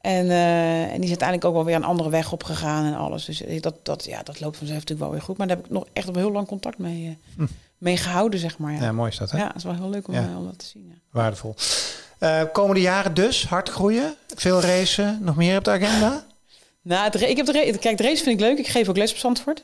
En, 0.00 0.30
eh, 0.30 0.82
en 0.82 0.94
die 0.94 1.02
is 1.02 1.08
uiteindelijk 1.08 1.44
ook 1.48 1.54
wel 1.54 1.64
weer 1.64 1.74
een 1.74 1.84
andere 1.84 2.10
weg 2.10 2.32
op 2.32 2.44
gegaan 2.44 2.84
en 2.84 2.94
alles. 2.96 3.24
Dus 3.24 3.44
eh, 3.44 3.60
dat, 3.60 3.74
dat, 3.82 4.04
ja, 4.04 4.22
dat 4.22 4.40
loopt 4.40 4.56
vanzelf 4.56 4.78
natuurlijk 4.80 5.00
wel 5.08 5.10
weer 5.10 5.22
goed. 5.26 5.36
Maar 5.36 5.46
daar 5.46 5.56
heb 5.56 5.64
ik 5.66 5.72
nog 5.72 5.84
echt 5.92 6.06
wel 6.06 6.14
heel 6.14 6.32
lang 6.32 6.46
contact 6.46 6.78
mee, 6.78 7.06
eh, 7.06 7.36
Hm. 7.36 7.46
mee 7.78 7.96
gehouden, 7.96 8.40
zeg 8.40 8.58
maar. 8.58 8.72
Ja. 8.72 8.78
ja, 8.78 8.84
Ja. 8.84 8.92
mooi 8.92 9.10
is 9.10 9.16
dat 9.18 9.30
hè? 9.30 9.38
dat 9.38 9.56
is 9.56 9.64
wel 9.64 9.74
heel 9.74 9.90
leuk 9.90 10.08
om, 10.08 10.14
Ja. 10.14 10.20
eh, 10.30 10.36
om 10.38 10.44
dat 10.44 10.58
te 10.58 10.66
zien. 10.66 10.86
Ja. 10.88 10.94
Waardevol. 11.10 11.54
Eh, 12.18 12.42
komende 12.52 12.80
jaren 12.80 13.14
dus 13.14 13.46
hard 13.46 13.68
groeien, 13.68 14.14
veel 14.36 14.60
racen, 14.60 15.18
nog 15.22 15.36
meer 15.36 15.58
op 15.58 15.64
de 15.64 15.70
agenda? 15.70 16.24
Nou, 16.84 17.04
het, 17.04 17.20
ik 17.20 17.36
heb 17.36 17.46
de, 17.46 17.76
kijk, 17.80 17.96
de 17.96 18.02
race 18.02 18.22
vind 18.22 18.40
ik 18.40 18.46
leuk. 18.46 18.58
Ik 18.58 18.66
geef 18.68 18.88
ook 18.88 18.96
les 18.96 19.10
op 19.12 19.16
Zandvoort. 19.18 19.62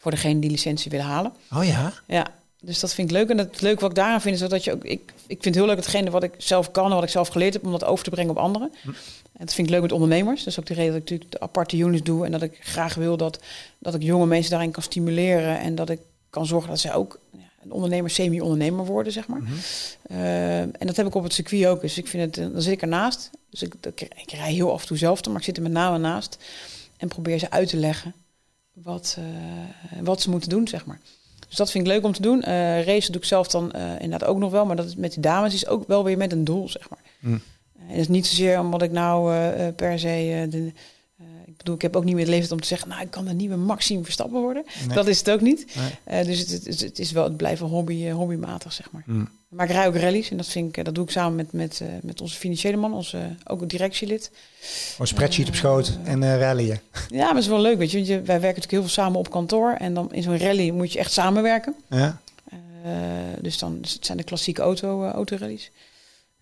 Voor 0.00 0.10
degene 0.10 0.40
die 0.40 0.50
licentie 0.50 0.90
willen 0.90 1.06
halen. 1.06 1.32
Oh 1.54 1.64
ja? 1.64 1.92
Ja, 2.06 2.26
dus 2.60 2.80
dat 2.80 2.94
vind 2.94 3.10
ik 3.10 3.16
leuk. 3.16 3.28
En 3.28 3.38
het 3.38 3.60
leuke 3.60 3.80
wat 3.80 3.90
ik 3.90 3.96
daaraan 3.96 4.20
vind 4.20 4.40
is 4.40 4.48
dat 4.48 4.64
je 4.64 4.72
ook... 4.72 4.84
Ik, 4.84 5.12
ik 5.26 5.42
vind 5.42 5.44
het 5.44 5.54
heel 5.54 5.66
leuk 5.66 5.76
hetgene 5.76 6.10
wat 6.10 6.22
ik 6.22 6.34
zelf 6.38 6.70
kan 6.70 6.84
en 6.84 6.94
wat 6.94 7.02
ik 7.02 7.08
zelf 7.08 7.28
geleerd 7.28 7.52
heb... 7.52 7.64
om 7.64 7.70
dat 7.70 7.84
over 7.84 8.04
te 8.04 8.10
brengen 8.10 8.30
op 8.30 8.36
anderen. 8.36 8.72
Hm. 8.82 8.88
En 9.32 9.46
dat 9.46 9.54
vind 9.54 9.66
ik 9.66 9.72
leuk 9.72 9.82
met 9.82 9.92
ondernemers. 9.92 10.44
Dus 10.44 10.58
ook 10.58 10.66
de 10.66 10.74
reden 10.74 10.92
dat 10.92 11.02
ik 11.02 11.08
natuurlijk 11.08 11.32
de 11.32 11.40
aparte 11.40 11.76
units 11.76 12.02
doe... 12.02 12.24
en 12.24 12.32
dat 12.32 12.42
ik 12.42 12.58
graag 12.60 12.94
wil 12.94 13.16
dat, 13.16 13.40
dat 13.78 13.94
ik 13.94 14.02
jonge 14.02 14.26
mensen 14.26 14.50
daarin 14.50 14.70
kan 14.70 14.82
stimuleren... 14.82 15.58
en 15.58 15.74
dat 15.74 15.90
ik 15.90 16.00
kan 16.30 16.46
zorgen 16.46 16.68
dat 16.68 16.80
zij 16.80 16.94
ook 16.94 17.18
een 17.62 17.72
ondernemer, 17.72 18.10
semi-ondernemer 18.10 18.84
worden, 18.84 19.12
zeg 19.12 19.26
maar. 19.26 19.40
Mhm. 19.40 19.52
Eh, 20.02 20.60
en 20.60 20.86
dat 20.86 20.96
heb 20.96 21.06
ik 21.06 21.14
op 21.14 21.22
het 21.22 21.32
circuit 21.32 21.66
ook. 21.66 21.80
Dus 21.80 21.98
ik 21.98 22.06
vind 22.06 22.22
het, 22.22 22.46
eh, 22.46 22.52
dan 22.52 22.62
zit 22.62 22.72
ik 22.72 22.82
ernaast. 22.82 23.30
Dus 23.50 23.62
ik, 23.62 23.74
ik, 23.80 24.00
ik 24.00 24.30
rij 24.30 24.52
heel 24.52 24.72
af 24.72 24.80
en 24.80 24.86
toe 24.86 24.96
zelf, 24.96 25.24
maar 25.24 25.36
ik 25.36 25.42
zit 25.42 25.56
er 25.56 25.62
met 25.62 25.72
name 25.72 25.98
naast. 25.98 26.38
En 26.96 27.08
probeer 27.08 27.38
ze 27.38 27.50
uit 27.50 27.68
te 27.68 27.76
leggen 27.76 28.14
wat, 28.72 29.16
eh, 29.18 29.98
wat 30.02 30.20
ze 30.20 30.30
moeten 30.30 30.48
doen, 30.48 30.68
zeg 30.68 30.86
maar. 30.86 31.00
Dus 31.48 31.56
dat 31.56 31.70
vind 31.70 31.86
ik 31.86 31.92
leuk 31.92 32.04
om 32.04 32.12
te 32.12 32.22
doen. 32.22 32.42
Eh 32.42 32.84
race 32.84 33.12
doe 33.12 33.20
ik 33.20 33.26
zelf 33.26 33.48
dan 33.48 33.72
eh, 33.72 33.92
inderdaad 34.00 34.28
ook 34.28 34.38
nog 34.38 34.50
wel. 34.50 34.66
Maar 34.66 34.76
dat 34.76 34.86
is 34.86 34.96
met 34.96 35.12
de 35.14 35.20
dames 35.20 35.54
is 35.54 35.66
ook 35.66 35.86
wel 35.86 36.04
weer 36.04 36.16
met 36.16 36.32
een 36.32 36.44
doel, 36.44 36.68
zeg 36.68 36.90
maar. 36.90 37.02
Hm. 37.20 37.38
En 37.78 37.88
dat 37.88 37.96
is 37.96 38.08
niet 38.08 38.26
zozeer 38.26 38.60
omdat 38.60 38.82
ik 38.82 38.90
nou 38.90 39.32
per 39.72 39.98
se... 39.98 40.46
de, 40.50 40.72
bedoel, 41.60 41.74
ik 41.74 41.82
heb 41.82 41.96
ook 41.96 42.04
niet 42.04 42.14
meer 42.14 42.22
het 42.22 42.32
leeftijd 42.32 42.52
om 42.52 42.60
te 42.60 42.66
zeggen... 42.66 42.88
nou, 42.88 43.02
ik 43.02 43.10
kan 43.10 43.24
de 43.24 43.32
nieuwe 43.32 43.56
Maxime 43.56 44.04
Verstappen 44.04 44.40
worden. 44.40 44.64
Nee. 44.86 44.96
Dat 44.96 45.06
is 45.06 45.18
het 45.18 45.30
ook 45.30 45.40
niet. 45.40 45.66
Nee. 45.76 45.90
Eh, 46.04 46.26
dus 46.26 46.38
het, 46.38 46.64
het, 46.64 46.80
het 46.80 46.98
is 46.98 47.12
wel, 47.12 47.24
het 47.24 47.36
blijft 47.36 47.60
wel 47.60 47.68
hobby, 47.68 48.06
eh, 48.06 48.14
hobbymatig, 48.14 48.72
zeg 48.72 48.90
maar. 48.90 49.04
Maar 49.48 49.66
ik 49.66 49.72
rij 49.72 49.86
ook 49.86 49.96
rallies 49.96 50.30
en 50.30 50.36
dat, 50.36 50.46
vind 50.46 50.68
ik, 50.68 50.76
eh, 50.76 50.84
dat 50.84 50.94
doe 50.94 51.04
ik 51.04 51.10
samen 51.10 51.36
met, 51.36 51.52
met, 51.52 51.82
met 52.02 52.20
onze 52.20 52.36
financiële 52.36 52.76
man, 52.76 52.92
onze, 52.92 53.36
ook 53.44 53.60
een 53.60 53.68
directielid. 53.68 54.30
Een 54.98 55.06
spreadsheet 55.06 55.48
op 55.48 55.54
schoot 55.54 55.98
en 56.04 56.38
rallyen. 56.38 56.80
Ja, 57.08 57.24
maar 57.24 57.34
het 57.34 57.42
is 57.42 57.48
wel 57.48 57.60
leuk, 57.60 57.78
weet 57.78 57.90
je. 57.90 57.96
want 57.96 58.08
je. 58.08 58.14
Wij 58.14 58.24
werken 58.24 58.40
natuurlijk 58.40 58.70
heel 58.70 58.80
veel 58.80 58.90
samen 58.90 59.18
op 59.18 59.30
kantoor 59.30 59.72
en 59.72 59.94
dan 59.94 60.12
in 60.12 60.22
zo'n 60.22 60.38
rally 60.38 60.70
moet 60.70 60.92
je 60.92 60.98
echt 60.98 61.12
samenwerken. 61.12 61.74
Ja? 61.88 62.20
Dus 63.40 63.58
dan 63.58 63.78
het 63.80 64.06
zijn 64.06 64.18
de 64.18 64.24
klassieke 64.24 64.62
auto, 64.62 65.04
autorallies. 65.08 65.70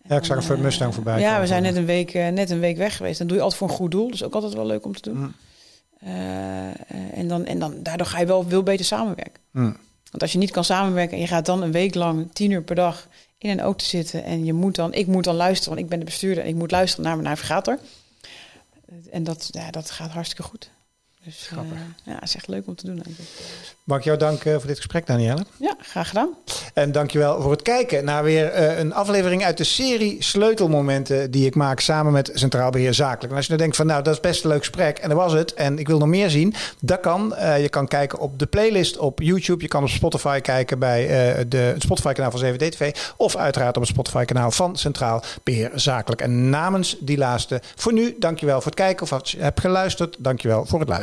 Ja, 0.09 0.17
ik 0.17 0.25
zag 0.25 0.37
een 0.37 0.43
En, 0.43 0.49
Ford 0.49 0.61
Mustang 0.61 0.95
voorbij 0.95 1.21
Ja, 1.21 1.41
we 1.41 1.47
zijn 1.47 1.63
net 1.63 1.77
een, 1.77 1.85
week, 1.85 2.15
eh, 2.15 2.29
net 2.29 2.51
een 2.51 2.61
week 2.61 2.77
weg 2.77 2.97
geweest. 2.97 3.19
Dan 3.19 3.27
doe 3.27 3.37
je 3.37 3.43
altijd 3.43 3.61
voor 3.61 3.71
een 3.71 3.77
goed 3.77 3.91
doel. 3.91 4.11
Dus 4.11 4.25
ook 4.25 4.35
altijd 4.35 4.55
wel 4.55 4.67
leuk 4.67 4.85
om 4.85 4.93
te 4.93 5.11
doen. 5.11 5.17
Hm. 5.17 5.29
Eh, 6.07 6.69
eh, 6.69 6.75
en, 7.15 7.29
dan, 7.29 7.45
en 7.45 7.59
dan, 7.59 7.83
daardoor 7.83 8.07
ga 8.07 8.19
je 8.19 8.27
wel 8.27 8.45
veel 8.49 8.63
beter 8.63 8.85
samenwerken. 8.85 9.43
Hm. 9.53 9.73
Want 10.11 10.23
als 10.23 10.33
je 10.33 10.39
niet 10.39 10.51
kan 10.51 10.65
samenwerken 10.65 11.15
en 11.15 11.21
je 11.21 11.29
gaat 11.29 11.47
dan 11.47 11.63
een 11.63 11.73
week 11.73 11.95
lang, 11.95 12.29
tien 12.33 12.51
uur 12.51 12.63
per 12.63 12.75
dag, 12.75 13.09
in 13.39 13.51
een 13.51 13.61
auto 13.61 13.85
zitten 13.85 14.25
en 14.25 14.45
je 14.45 14.53
moet 14.53 14.75
dan, 14.75 14.95
ik 14.95 15.07
moet 15.07 15.25
dan 15.25 15.35
luisteren, 15.35 15.73
want 15.73 15.81
ik 15.81 15.89
ben 15.89 15.99
de 15.99 16.05
bestuurder 16.05 16.43
en 16.43 16.49
ik 16.49 16.55
moet 16.55 16.71
luisteren 16.71 17.05
naar 17.05 17.17
mijn 17.17 17.29
navigator. 17.29 17.79
En 19.11 19.25
dat, 19.25 19.49
ja, 19.51 19.71
dat 19.71 19.91
gaat 19.91 20.11
hartstikke 20.11 20.43
goed. 20.43 20.71
Dus 21.25 21.47
eh, 21.47 21.53
Grappig. 21.53 21.79
ja, 22.05 22.15
het 22.15 22.23
is 22.23 22.35
echt 22.35 22.49
leuk 22.49 22.67
om 22.67 22.75
te 22.75 22.87
doen. 22.87 23.03
Eigenlijk. 23.03 23.31
Mag 23.89 23.99
ik 23.99 24.05
jou 24.05 24.19
danken 24.19 24.59
voor 24.59 24.67
dit 24.67 24.77
gesprek, 24.77 25.07
Danielle? 25.07 25.45
Ja, 25.59 25.77
graag 25.81 26.09
gedaan. 26.09 26.35
En 26.75 26.93
dankjewel 26.93 27.43
voor 27.43 27.51
het 27.51 27.63
kijken 27.63 28.05
naar 28.05 28.23
weer 28.23 28.47
eh, 28.47 28.79
een 28.79 28.93
aflevering 28.93 29.45
uit 29.45 29.57
de 29.57 29.65
serie 29.65 30.23
Sleutelmomenten 30.23 31.31
die 31.31 31.47
ik 31.47 31.55
maak 31.55 31.81
samen 31.81 32.13
met 32.13 32.31
Centraal 32.35 32.71
Beheer 32.71 32.95
Zakelijk. 32.95 33.31
En 33.31 33.37
als 33.37 33.45
je 33.45 33.51
nou 33.51 33.63
denkt 33.63 33.77
van 33.77 33.87
nou, 33.87 34.03
dat 34.03 34.15
is 34.15 34.21
best 34.21 34.45
een 34.45 34.51
leuk 34.51 34.59
gesprek 34.59 34.99
en 34.99 35.09
dat 35.09 35.19
was 35.19 35.33
het 35.33 35.55
en 35.55 35.79
ik 35.79 35.87
wil 35.87 35.99
nog 35.99 36.09
meer 36.09 36.31
zien, 36.31 36.55
dat 36.81 37.01
kan. 37.01 37.35
Eh, 37.35 37.63
je 37.63 37.69
kan 37.69 37.89
kijken 37.89 38.19
op 38.19 38.39
de 38.39 38.47
playlist 38.47 38.99
op 38.99 39.21
YouTube. 39.21 39.63
Je 39.63 39.69
kan 39.69 39.83
op 39.83 39.89
Spotify 39.89 40.41
kijken 40.41 40.79
bij 40.79 41.03
eh, 41.03 41.45
de, 41.49 41.57
het 41.57 41.83
Spotify 41.83 42.13
kanaal 42.13 42.31
van 42.31 42.55
7D 42.55 42.57
TV 42.57 42.97
of 43.17 43.37
uiteraard 43.37 43.77
op 43.77 43.83
het 43.83 43.91
Spotify 43.91 44.25
kanaal 44.25 44.51
van 44.51 44.77
Centraal 44.77 45.23
Beheer 45.43 45.71
Zakelijk. 45.75 46.21
En 46.21 46.51
namens 46.51 46.97
die 47.01 47.19
laatste, 47.19 47.61
voor 47.77 47.93
nu, 47.93 48.17
dankjewel 48.19 48.57
voor 48.57 48.71
het 48.71 48.81
kijken 48.81 49.03
of 49.03 49.13
als 49.13 49.31
je 49.31 49.41
hebt 49.41 49.61
geluisterd, 49.61 50.17
dankjewel 50.19 50.67
voor 50.67 50.79
het 50.81 50.89